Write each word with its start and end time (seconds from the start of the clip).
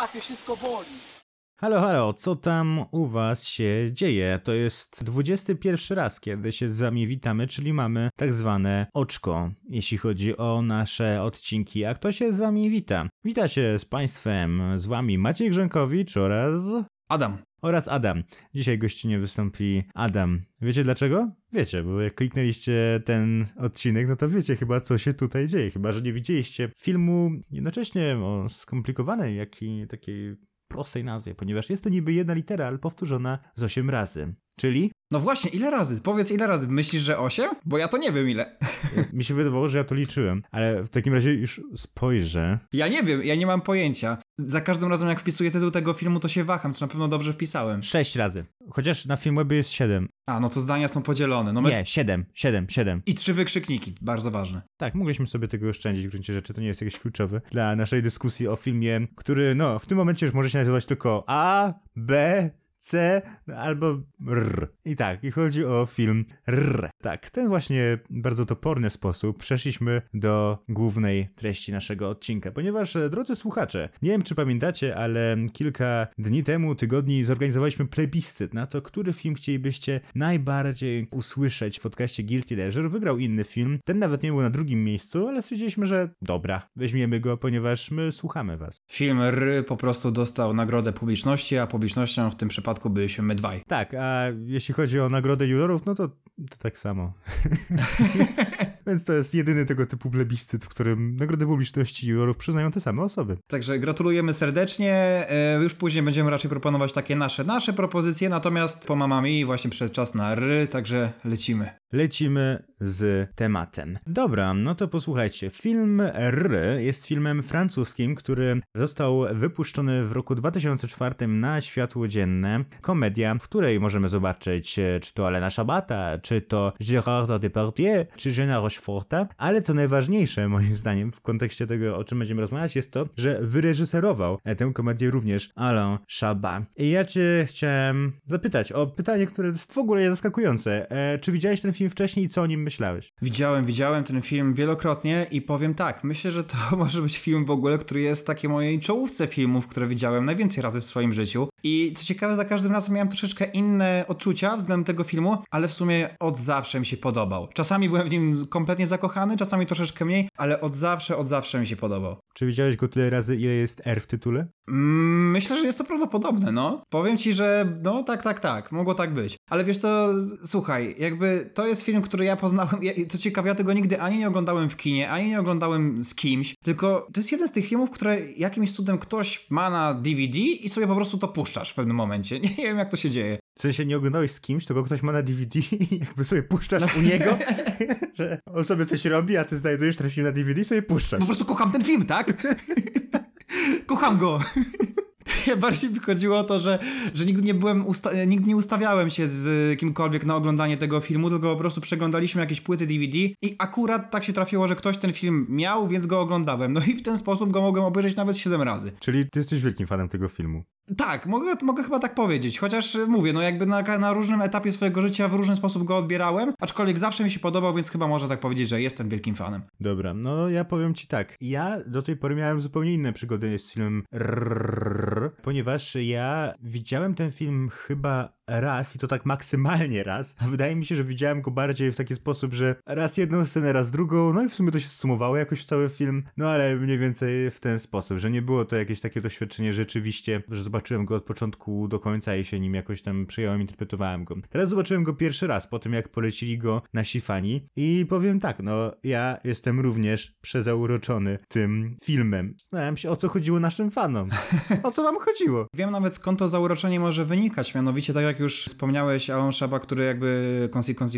łapie, 0.00 0.20
wszystko 0.20 0.56
boli. 0.56 0.96
Halo, 1.60 1.80
halo, 1.80 2.12
co 2.12 2.34
tam 2.34 2.84
u 2.90 3.06
was 3.06 3.46
się 3.46 3.88
dzieje? 3.92 4.40
To 4.44 4.52
jest 4.52 5.04
21 5.04 5.96
raz, 5.96 6.20
kiedy 6.20 6.52
się 6.52 6.68
z 6.68 6.80
wami 6.80 7.06
witamy, 7.06 7.46
czyli 7.46 7.72
mamy 7.72 8.08
tak 8.16 8.32
zwane 8.34 8.86
oczko, 8.94 9.50
jeśli 9.68 9.98
chodzi 9.98 10.36
o 10.36 10.62
nasze 10.62 11.22
odcinki. 11.22 11.84
A 11.84 11.94
kto 11.94 12.12
się 12.12 12.32
z 12.32 12.38
wami 12.38 12.70
wita? 12.70 13.08
Wita 13.24 13.48
się 13.48 13.78
z 13.78 13.84
państwem, 13.84 14.62
z 14.78 14.86
wami 14.86 15.18
Maciej 15.18 15.50
Grzękowicz 15.50 16.16
oraz... 16.16 16.62
Adam. 17.10 17.38
Oraz 17.62 17.88
Adam. 17.88 18.22
Dzisiaj 18.54 18.78
gościnie 18.78 19.18
wystąpi 19.18 19.82
Adam. 19.94 20.42
Wiecie 20.60 20.84
dlaczego? 20.84 21.30
Wiecie, 21.52 21.82
bo 21.82 22.00
jak 22.00 22.14
kliknęliście 22.14 23.00
ten 23.04 23.46
odcinek, 23.56 24.08
no 24.08 24.16
to 24.16 24.28
wiecie 24.28 24.56
chyba, 24.56 24.80
co 24.80 24.98
się 24.98 25.14
tutaj 25.14 25.48
dzieje. 25.48 25.70
Chyba, 25.70 25.92
że 25.92 26.02
nie 26.02 26.12
widzieliście 26.12 26.70
filmu 26.76 27.30
jednocześnie 27.50 28.16
o 28.16 28.48
skomplikowanej, 28.48 29.36
jak 29.36 29.62
i 29.62 29.86
takiej 29.88 30.36
prostej 30.68 31.04
nazwie, 31.04 31.34
ponieważ 31.34 31.70
jest 31.70 31.84
to 31.84 31.90
niby 31.90 32.12
jedna 32.12 32.34
litera, 32.34 32.66
ale 32.66 32.78
powtórzona 32.78 33.38
z 33.54 33.62
8 33.62 33.90
razy. 33.90 34.34
Czyli? 34.56 34.92
No 35.12 35.20
właśnie, 35.20 35.50
ile 35.50 35.70
razy? 35.70 36.00
Powiedz 36.00 36.30
ile 36.30 36.46
razy. 36.46 36.68
Myślisz, 36.68 37.02
że 37.02 37.18
8? 37.18 37.50
Bo 37.64 37.78
ja 37.78 37.88
to 37.88 37.98
nie 37.98 38.12
wiem 38.12 38.30
ile. 38.30 38.56
Mi 39.12 39.24
się 39.24 39.34
wydawało, 39.34 39.68
że 39.68 39.78
ja 39.78 39.84
to 39.84 39.94
liczyłem, 39.94 40.42
ale 40.50 40.82
w 40.82 40.90
takim 40.90 41.14
razie 41.14 41.34
już 41.34 41.60
spojrzę. 41.76 42.58
Ja 42.72 42.88
nie 42.88 43.02
wiem, 43.02 43.24
ja 43.24 43.34
nie 43.34 43.46
mam 43.46 43.60
pojęcia. 43.60 44.18
Za 44.38 44.60
każdym 44.60 44.90
razem 44.90 45.08
jak 45.08 45.20
wpisuję 45.20 45.50
tytuł 45.50 45.70
tego 45.70 45.92
filmu, 45.92 46.20
to 46.20 46.28
się 46.28 46.44
waham, 46.44 46.74
czy 46.74 46.80
na 46.80 46.88
pewno 46.88 47.08
dobrze 47.08 47.32
wpisałem. 47.32 47.82
6 47.82 48.16
razy. 48.16 48.44
Chociaż 48.70 49.06
na 49.06 49.16
Filmwebie 49.16 49.56
jest 49.56 49.70
7. 49.70 50.08
A, 50.26 50.40
no 50.40 50.48
to 50.48 50.60
zdania 50.60 50.88
są 50.88 51.02
podzielone. 51.02 51.52
No 51.52 51.60
my... 51.60 51.70
Nie, 51.70 51.86
7, 51.86 52.24
7, 52.34 52.66
7. 52.68 53.02
I 53.06 53.14
trzy 53.14 53.34
wykrzykniki, 53.34 53.94
bardzo 54.00 54.30
ważne. 54.30 54.62
Tak, 54.76 54.94
mogliśmy 54.94 55.26
sobie 55.26 55.48
tego 55.48 55.68
oszczędzić 55.68 56.06
w 56.06 56.10
gruncie 56.10 56.32
rzeczy, 56.32 56.54
to 56.54 56.60
nie 56.60 56.66
jest 56.66 56.80
jakieś 56.80 56.98
kluczowe 56.98 57.40
dla 57.50 57.76
naszej 57.76 58.02
dyskusji 58.02 58.48
o 58.48 58.56
filmie, 58.56 59.06
który 59.16 59.54
no 59.54 59.78
w 59.78 59.86
tym 59.86 59.98
momencie 59.98 60.26
już 60.26 60.34
może 60.34 60.50
się 60.50 60.58
nazywać 60.58 60.86
tylko 60.86 61.24
A, 61.26 61.74
B, 61.96 62.50
C 62.80 63.22
albo 63.56 64.00
R. 64.28 64.68
I 64.84 64.96
tak, 64.96 65.24
i 65.24 65.30
chodzi 65.30 65.64
o 65.64 65.86
film 65.86 66.24
R. 66.46 66.90
Tak, 67.02 67.26
w 67.26 67.30
ten 67.30 67.48
właśnie 67.48 67.98
bardzo 68.10 68.46
toporny 68.46 68.90
sposób 68.90 69.38
przeszliśmy 69.38 70.02
do 70.14 70.58
głównej 70.68 71.28
treści 71.34 71.72
naszego 71.72 72.08
odcinka, 72.08 72.50
ponieważ, 72.50 72.96
e, 72.96 73.10
drodzy 73.10 73.36
słuchacze, 73.36 73.88
nie 74.02 74.10
wiem 74.10 74.22
czy 74.22 74.34
pamiętacie, 74.34 74.96
ale 74.96 75.36
kilka 75.52 76.06
dni 76.18 76.42
temu, 76.42 76.74
tygodni 76.74 77.24
zorganizowaliśmy 77.24 77.86
plebiscyt 77.86 78.54
na 78.54 78.66
to, 78.66 78.82
który 78.82 79.12
film 79.12 79.34
chcielibyście 79.34 80.00
najbardziej 80.14 81.08
usłyszeć 81.10 81.78
w 81.78 81.82
podcaście 81.82 82.22
Guilty 82.22 82.56
Leisure. 82.56 82.88
Wygrał 82.88 83.18
inny 83.18 83.44
film, 83.44 83.78
ten 83.84 83.98
nawet 83.98 84.22
nie 84.22 84.30
był 84.30 84.40
na 84.40 84.50
drugim 84.50 84.84
miejscu, 84.84 85.28
ale 85.28 85.42
stwierdziliśmy, 85.42 85.86
że 85.86 86.10
dobra, 86.22 86.68
weźmiemy 86.76 87.20
go, 87.20 87.36
ponieważ 87.36 87.90
my 87.90 88.12
słuchamy 88.12 88.56
was. 88.56 88.80
Film 88.92 89.20
R 89.20 89.66
po 89.66 89.76
prostu 89.76 90.10
dostał 90.10 90.54
nagrodę 90.54 90.92
publiczności, 90.92 91.58
a 91.58 91.66
publicznością 91.66 92.30
w 92.30 92.36
tym 92.36 92.48
przypadku 92.48 92.69
przypadku 92.70 92.90
byliśmy 92.90 93.24
my 93.24 93.34
dwaj. 93.34 93.62
Tak, 93.66 93.94
a 93.94 94.24
jeśli 94.46 94.74
chodzi 94.74 95.00
o 95.00 95.08
nagrodę 95.08 95.46
jurorów, 95.46 95.86
no 95.86 95.94
to, 95.94 96.08
to 96.08 96.56
tak 96.58 96.78
samo. 96.78 97.12
Więc 98.86 99.04
to 99.04 99.12
jest 99.12 99.34
jedyny 99.34 99.66
tego 99.66 99.86
typu 99.86 100.10
plebiscyt, 100.10 100.64
w 100.64 100.68
którym 100.68 101.16
nagrody 101.16 101.46
publiczności 101.46 102.08
jurorów 102.08 102.36
przyznają 102.36 102.70
te 102.70 102.80
same 102.80 103.02
osoby. 103.02 103.36
Także 103.46 103.78
gratulujemy 103.78 104.32
serdecznie. 104.32 104.94
E, 105.30 105.62
już 105.62 105.74
później 105.74 106.02
będziemy 106.02 106.30
raczej 106.30 106.50
proponować 106.50 106.92
takie 106.92 107.16
nasze, 107.16 107.44
nasze 107.44 107.72
propozycje, 107.72 108.28
natomiast 108.28 108.86
po 108.86 108.96
mamami 108.96 109.44
właśnie 109.44 109.70
przed 109.70 109.92
czas 109.92 110.14
na 110.14 110.32
R, 110.32 110.68
także 110.70 111.12
lecimy. 111.24 111.70
Lecimy 111.92 112.69
z 112.80 113.30
tematem. 113.34 113.98
Dobra, 114.06 114.54
no 114.54 114.74
to 114.74 114.88
posłuchajcie. 114.88 115.50
Film 115.50 116.00
R 116.00 116.50
jest 116.78 117.06
filmem 117.06 117.42
francuskim, 117.42 118.14
który 118.14 118.60
został 118.74 119.24
wypuszczony 119.32 120.04
w 120.04 120.12
roku 120.12 120.34
2004 120.34 121.26
na 121.26 121.60
światło 121.60 122.08
dzienne. 122.08 122.64
Komedia, 122.80 123.34
w 123.34 123.42
której 123.42 123.80
możemy 123.80 124.08
zobaczyć 124.08 124.78
e, 124.78 125.00
czy 125.00 125.14
to 125.14 125.26
Alena 125.26 125.50
Szabata, 125.50 126.18
czy 126.18 126.40
to 126.40 126.72
Gérard 126.80 127.38
Depardieu, 127.38 128.04
czy 128.16 128.30
Jeana 128.38 128.56
Rocheforta, 128.56 129.28
ale 129.36 129.60
co 129.60 129.74
najważniejsze 129.74 130.48
moim 130.48 130.74
zdaniem 130.74 131.12
w 131.12 131.20
kontekście 131.20 131.66
tego, 131.66 131.96
o 131.96 132.04
czym 132.04 132.18
będziemy 132.18 132.40
rozmawiać, 132.40 132.76
jest 132.76 132.92
to, 132.92 133.06
że 133.16 133.38
wyreżyserował 133.42 134.38
e, 134.44 134.56
tę 134.56 134.70
komedię 134.74 135.10
również 135.10 135.50
Alain 135.54 135.98
Chabat. 136.20 136.62
I 136.76 136.90
ja 136.90 137.04
cię 137.04 137.44
chciałem 137.48 138.12
zapytać 138.26 138.72
o 138.72 138.86
pytanie, 138.86 139.26
które 139.26 139.48
jest 139.48 139.72
w 139.72 139.78
ogóle 139.78 140.10
zaskakujące. 140.10 140.90
E, 140.90 141.18
czy 141.18 141.32
widziałeś 141.32 141.60
ten 141.60 141.72
film 141.72 141.90
wcześniej 141.90 142.26
i 142.26 142.28
co 142.28 142.42
o 142.42 142.46
nim? 142.46 142.69
Widziałem, 143.22 143.64
widziałem 143.64 144.04
ten 144.04 144.22
film 144.22 144.54
wielokrotnie 144.54 145.26
i 145.30 145.42
powiem 145.42 145.74
tak, 145.74 146.04
myślę, 146.04 146.30
że 146.30 146.44
to 146.44 146.56
może 146.76 147.02
być 147.02 147.18
film 147.18 147.44
w 147.44 147.50
ogóle, 147.50 147.78
który 147.78 148.00
jest 148.00 148.26
takiej 148.26 148.50
mojej 148.50 148.80
czołówce 148.80 149.26
filmów, 149.26 149.66
które 149.66 149.86
widziałem 149.86 150.24
najwięcej 150.24 150.62
razy 150.62 150.80
w 150.80 150.84
swoim 150.84 151.12
życiu. 151.12 151.48
I 151.62 151.92
co 151.96 152.04
ciekawe, 152.04 152.36
za 152.36 152.44
każdym 152.44 152.72
razem 152.72 152.94
miałem 152.94 153.08
troszeczkę 153.08 153.44
inne 153.44 154.04
odczucia 154.08 154.56
względem 154.56 154.84
tego 154.84 155.04
filmu, 155.04 155.38
ale 155.50 155.68
w 155.68 155.72
sumie 155.72 156.16
od 156.20 156.38
zawsze 156.38 156.80
mi 156.80 156.86
się 156.86 156.96
podobał. 156.96 157.48
Czasami 157.54 157.88
byłem 157.88 158.08
w 158.08 158.10
nim 158.10 158.46
kompletnie 158.46 158.86
zakochany, 158.86 159.36
czasami 159.36 159.66
troszeczkę 159.66 160.04
mniej, 160.04 160.28
ale 160.36 160.60
od 160.60 160.74
zawsze, 160.74 161.16
od 161.16 161.28
zawsze 161.28 161.60
mi 161.60 161.66
się 161.66 161.76
podobał. 161.76 162.16
Czy 162.34 162.46
widziałeś 162.46 162.76
go 162.76 162.88
tyle 162.88 163.10
razy, 163.10 163.36
ile 163.36 163.52
jest 163.52 163.86
R 163.86 164.00
w 164.00 164.06
tytule? 164.06 164.46
Mm, 164.68 165.30
myślę, 165.30 165.58
że 165.58 165.66
jest 165.66 165.78
to 165.78 165.84
prawdopodobne, 165.84 166.52
no. 166.52 166.82
Powiem 166.88 167.18
ci, 167.18 167.32
że 167.32 167.76
no 167.82 168.02
tak, 168.02 168.22
tak, 168.22 168.40
tak, 168.40 168.72
mogło 168.72 168.94
tak 168.94 169.14
być. 169.14 169.36
Ale 169.50 169.64
wiesz 169.64 169.78
co, 169.78 170.10
słuchaj, 170.44 170.94
jakby 170.98 171.50
to 171.54 171.66
jest 171.66 171.82
film, 171.82 172.02
który 172.02 172.24
ja 172.24 172.36
poznałem, 172.36 172.82
ja, 172.82 172.92
co 173.08 173.18
ciekawe, 173.18 173.48
ja 173.48 173.54
tego 173.54 173.72
nigdy 173.72 174.00
ani 174.00 174.18
nie 174.18 174.28
oglądałem 174.28 174.70
w 174.70 174.76
kinie, 174.76 175.10
ani 175.10 175.28
nie 175.28 175.40
oglądałem 175.40 176.04
z 176.04 176.14
kimś, 176.14 176.54
tylko 176.64 177.06
to 177.12 177.20
jest 177.20 177.32
jeden 177.32 177.48
z 177.48 177.52
tych 177.52 177.66
filmów, 177.66 177.90
które 177.90 178.18
jakimś 178.36 178.72
cudem 178.72 178.98
ktoś 178.98 179.50
ma 179.50 179.70
na 179.70 179.94
DVD 179.94 180.38
i 180.38 180.68
sobie 180.68 180.86
po 180.86 180.94
prostu 180.94 181.18
to 181.18 181.28
puszczasz 181.50 181.70
w 181.70 181.74
pewnym 181.74 181.96
momencie. 181.96 182.40
Nie 182.40 182.56
wiem, 182.56 182.78
jak 182.78 182.90
to 182.90 182.96
się 182.96 183.10
dzieje. 183.10 183.38
W 183.58 183.62
sensie 183.62 183.86
nie 183.86 183.96
oglądałeś 183.96 184.30
z 184.30 184.40
kimś, 184.40 184.66
tylko 184.66 184.82
ktoś 184.82 185.02
ma 185.02 185.12
na 185.12 185.22
DVD 185.22 185.58
i 185.58 185.98
jakby 186.00 186.24
sobie 186.24 186.42
puszczasz 186.42 186.96
u 186.96 187.00
niego, 187.00 187.38
że 188.18 188.40
on 188.54 188.64
sobie 188.64 188.86
coś 188.86 189.04
robi, 189.04 189.36
a 189.36 189.44
ty 189.44 189.56
znajdujesz 189.56 189.96
ten 189.96 190.10
film 190.10 190.26
na 190.26 190.32
DVD 190.32 190.60
i 190.60 190.64
sobie 190.64 190.82
puszczasz. 190.82 191.20
Po 191.20 191.26
prostu 191.26 191.44
kocham 191.44 191.72
ten 191.72 191.84
film, 191.84 192.06
tak? 192.06 192.46
kocham 193.86 194.18
go. 194.18 194.40
Ja 195.46 195.56
bardziej 195.56 195.90
mi 195.90 195.98
chodziło 195.98 196.38
o 196.38 196.44
to, 196.44 196.58
że, 196.58 196.78
że 197.14 197.26
nigdy 197.26 197.42
nie 197.42 197.54
byłem, 197.54 197.84
usta- 197.84 198.26
nigdy 198.26 198.46
nie 198.48 198.56
ustawiałem 198.56 199.10
się 199.10 199.28
z 199.28 199.78
kimkolwiek 199.78 200.26
na 200.26 200.36
oglądanie 200.36 200.76
tego 200.76 201.00
filmu, 201.00 201.30
tylko 201.30 201.52
po 201.52 201.56
prostu 201.56 201.80
przeglądaliśmy 201.80 202.40
jakieś 202.40 202.60
płyty 202.60 202.86
DVD 202.86 203.18
i 203.18 203.56
akurat 203.58 204.10
tak 204.10 204.24
się 204.24 204.32
trafiło, 204.32 204.68
że 204.68 204.76
ktoś 204.76 204.98
ten 204.98 205.12
film 205.12 205.46
miał, 205.48 205.88
więc 205.88 206.06
go 206.06 206.20
oglądałem. 206.20 206.72
No 206.72 206.80
i 206.86 206.96
w 206.96 207.02
ten 207.02 207.18
sposób 207.18 207.52
go 207.52 207.60
mogłem 207.60 207.84
obejrzeć 207.84 208.16
nawet 208.16 208.38
7 208.38 208.62
razy. 208.62 208.92
Czyli 209.00 209.30
ty 209.30 209.38
jesteś 209.38 209.60
wielkim 209.60 209.86
fanem 209.86 210.08
tego 210.08 210.28
filmu. 210.28 210.64
Tak, 210.96 211.26
mogę, 211.26 211.54
mogę 211.62 211.82
chyba 211.82 211.98
tak 211.98 212.14
powiedzieć, 212.14 212.58
chociaż 212.58 212.98
mówię, 213.08 213.32
no 213.32 213.42
jakby 213.42 213.66
na, 213.66 213.82
na 213.98 214.12
różnym 214.12 214.42
etapie 214.42 214.72
swojego 214.72 215.02
życia 215.02 215.28
w 215.28 215.34
różny 215.34 215.56
sposób 215.56 215.84
go 215.84 215.96
odbierałem, 215.96 216.52
aczkolwiek 216.60 216.98
zawsze 216.98 217.24
mi 217.24 217.30
się 217.30 217.40
podobał, 217.40 217.74
więc 217.74 217.90
chyba 217.90 218.08
można 218.08 218.28
tak 218.28 218.40
powiedzieć, 218.40 218.68
że 218.68 218.82
jestem 218.82 219.08
wielkim 219.08 219.34
fanem. 219.34 219.62
Dobra, 219.80 220.14
no 220.14 220.48
ja 220.48 220.64
powiem 220.64 220.94
ci 220.94 221.06
tak, 221.06 221.36
ja 221.40 221.78
do 221.86 222.02
tej 222.02 222.16
pory 222.16 222.34
miałem 222.34 222.60
zupełnie 222.60 222.94
inne 222.94 223.12
przygody 223.12 223.58
z 223.58 223.72
filmem 223.72 224.02
ponieważ 225.42 225.94
ja 225.94 226.52
widziałem 226.62 227.14
ten 227.14 227.30
film 227.30 227.68
chyba 227.72 228.39
raz 228.50 228.96
i 228.96 228.98
to 228.98 229.06
tak 229.06 229.26
maksymalnie 229.26 230.04
raz, 230.04 230.36
a 230.38 230.44
wydaje 230.44 230.76
mi 230.76 230.86
się, 230.86 230.96
że 230.96 231.04
widziałem 231.04 231.42
go 231.42 231.50
bardziej 231.50 231.92
w 231.92 231.96
taki 231.96 232.14
sposób, 232.14 232.54
że 232.54 232.74
raz 232.86 233.16
jedną 233.16 233.44
scenę, 233.44 233.72
raz 233.72 233.90
drugą, 233.90 234.32
no 234.32 234.42
i 234.42 234.48
w 234.48 234.54
sumie 234.54 234.70
to 234.70 234.78
się 234.78 234.88
sumowało 234.88 235.36
jakoś 235.36 235.60
w 235.60 235.64
cały 235.64 235.88
film, 235.88 236.22
no 236.36 236.48
ale 236.48 236.76
mniej 236.76 236.98
więcej 236.98 237.50
w 237.50 237.60
ten 237.60 237.80
sposób, 237.80 238.18
że 238.18 238.30
nie 238.30 238.42
było 238.42 238.64
to 238.64 238.76
jakieś 238.76 239.00
takie 239.00 239.20
doświadczenie 239.20 239.72
rzeczywiście, 239.72 240.42
że 240.48 240.62
zobaczyłem 240.62 241.04
go 241.04 241.16
od 241.16 241.24
początku 241.24 241.88
do 241.88 241.98
końca 241.98 242.36
i 242.36 242.44
się 242.44 242.60
nim 242.60 242.74
jakoś 242.74 243.02
tam 243.02 243.26
przyjąłem, 243.26 243.60
interpretowałem 243.60 244.24
go. 244.24 244.36
Teraz 244.48 244.68
zobaczyłem 244.68 245.04
go 245.04 245.14
pierwszy 245.14 245.46
raz 245.46 245.66
po 245.66 245.78
tym, 245.78 245.92
jak 245.92 246.08
polecili 246.08 246.58
go 246.58 246.82
nasi 246.92 247.20
fani 247.20 247.68
i 247.76 248.06
powiem 248.08 248.40
tak, 248.40 248.62
no 248.62 248.92
ja 249.04 249.38
jestem 249.44 249.80
również 249.80 250.32
przezauroczony 250.40 251.38
tym 251.48 251.94
filmem. 252.02 252.54
Zastanawiam 252.58 252.96
się, 252.96 253.10
o 253.10 253.16
co 253.16 253.28
chodziło 253.28 253.60
naszym 253.60 253.90
fanom. 253.90 254.28
O 254.82 254.90
co 254.90 255.02
wam 255.02 255.18
chodziło? 255.18 255.66
Wiem 255.74 255.90
nawet 255.90 256.14
skąd 256.14 256.38
to 256.38 256.48
zauroczenie 256.48 257.00
może 257.00 257.24
wynikać, 257.24 257.74
mianowicie 257.74 258.12
tak 258.12 258.24
jak 258.24 258.39
już 258.40 258.64
wspomniałeś 258.64 259.30
Alon 259.30 259.52
Shaba, 259.52 259.78
który 259.78 260.04
jakby 260.04 260.68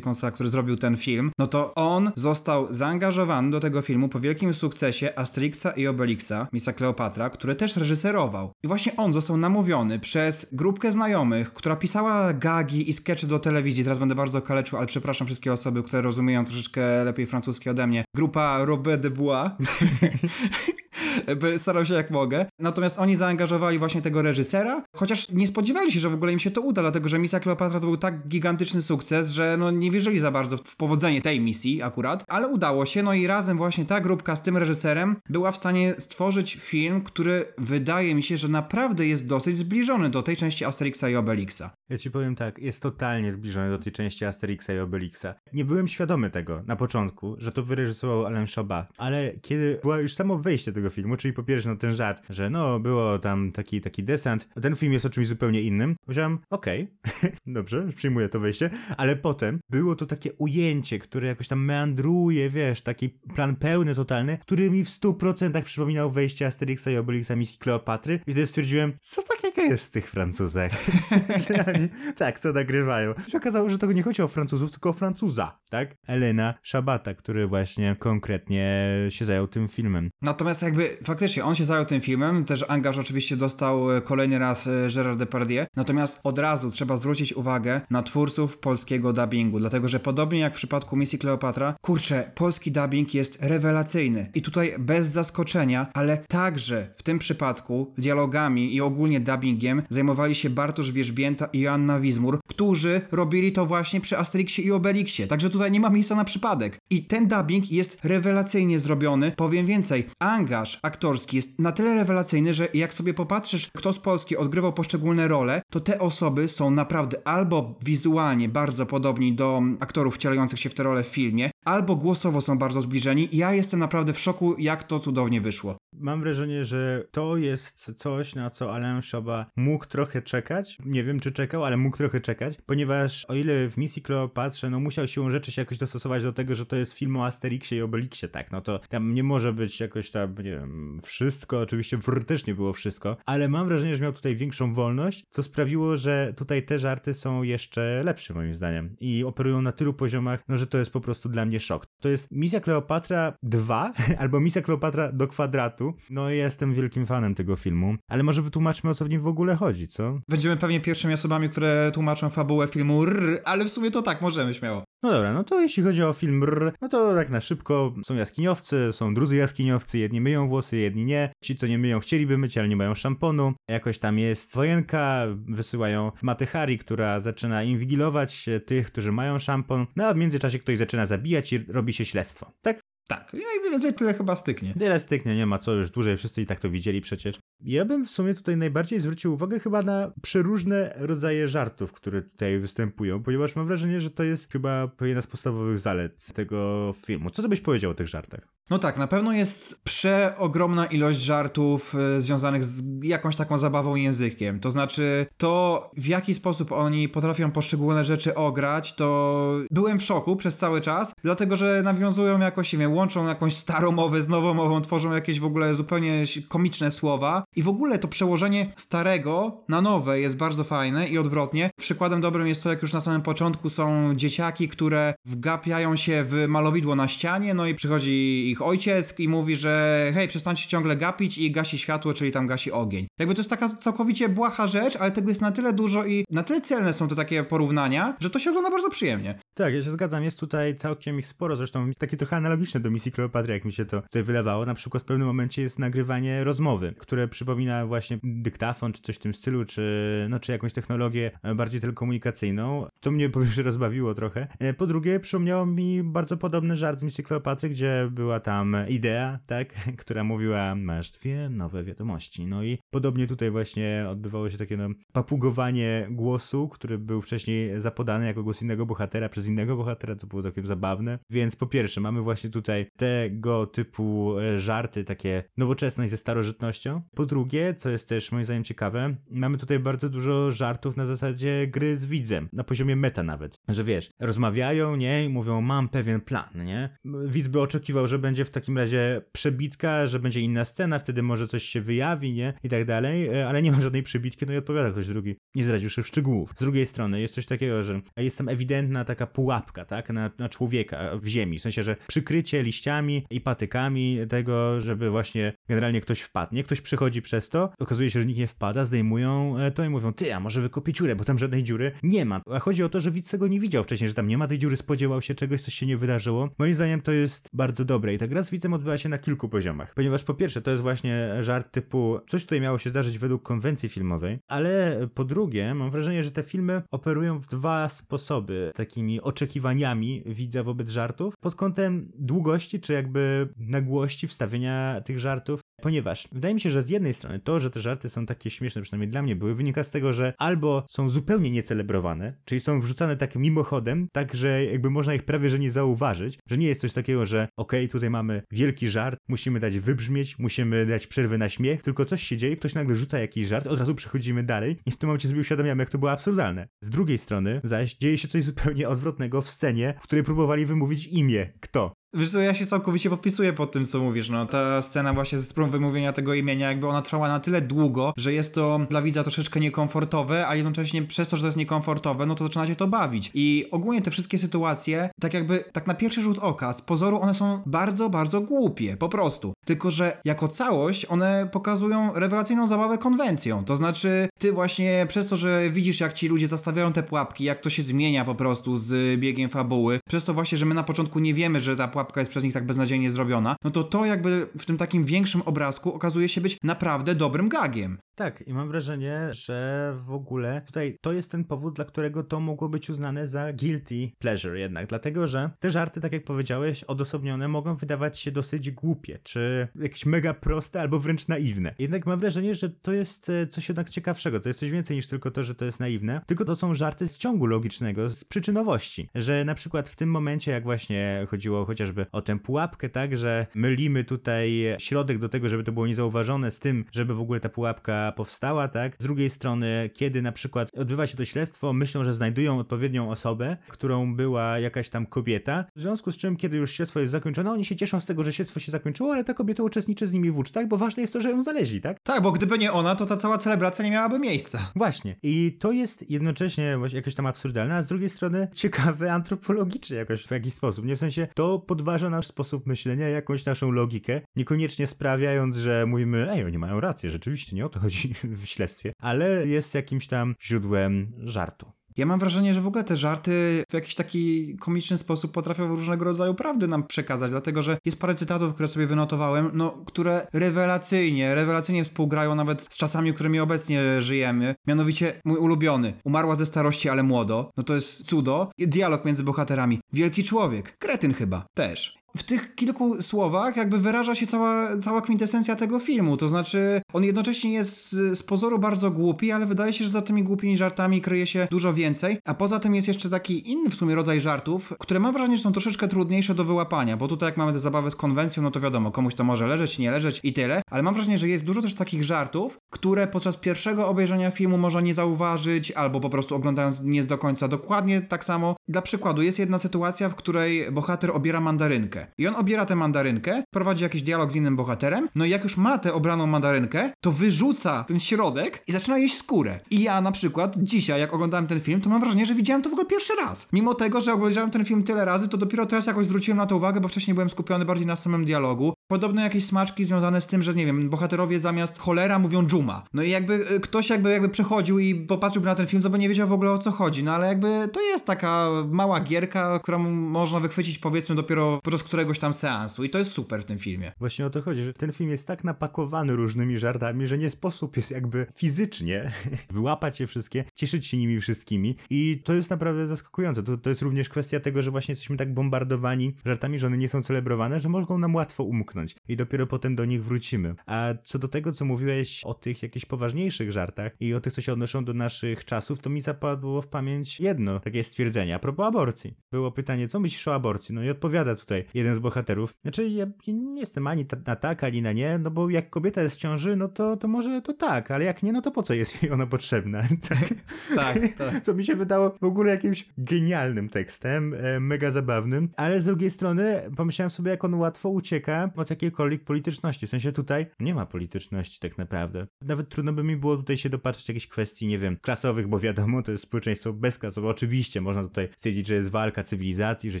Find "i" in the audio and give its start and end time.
5.76-5.86, 8.62-8.68, 12.90-12.92, 33.14-33.26, 41.08-41.16, 44.76-44.78, 66.90-66.96, 68.26-68.32, 94.34-94.42, 98.74-98.80, 101.52-101.66, 104.64-104.72, 106.90-107.04, 137.78-137.82, 149.00-149.24, 156.30-156.36, 181.52-181.58, 183.38-183.70, 186.42-186.46, 217.56-217.62, 221.08-221.18, 227.66-227.74, 229.18-229.28, 231.38-231.50, 236.06-236.24, 262.64-262.78, 285.24-285.28, 292.62-292.68, 294.52-294.56, 303.30-303.40, 309.84-309.88, 318.14-318.18, 354.86-354.90, 373.34-373.68, 398.46-398.54, 445.22-445.56, 500.22-500.32, 512.18-512.26, 515.24-515.30, 518.66-518.72, 519.70-519.82, 533.02-533.10, 534.78-534.94, 542.84-542.90, 551.90-552.22, 559.08-559.16, 564.00-564.14, 570.84-570.90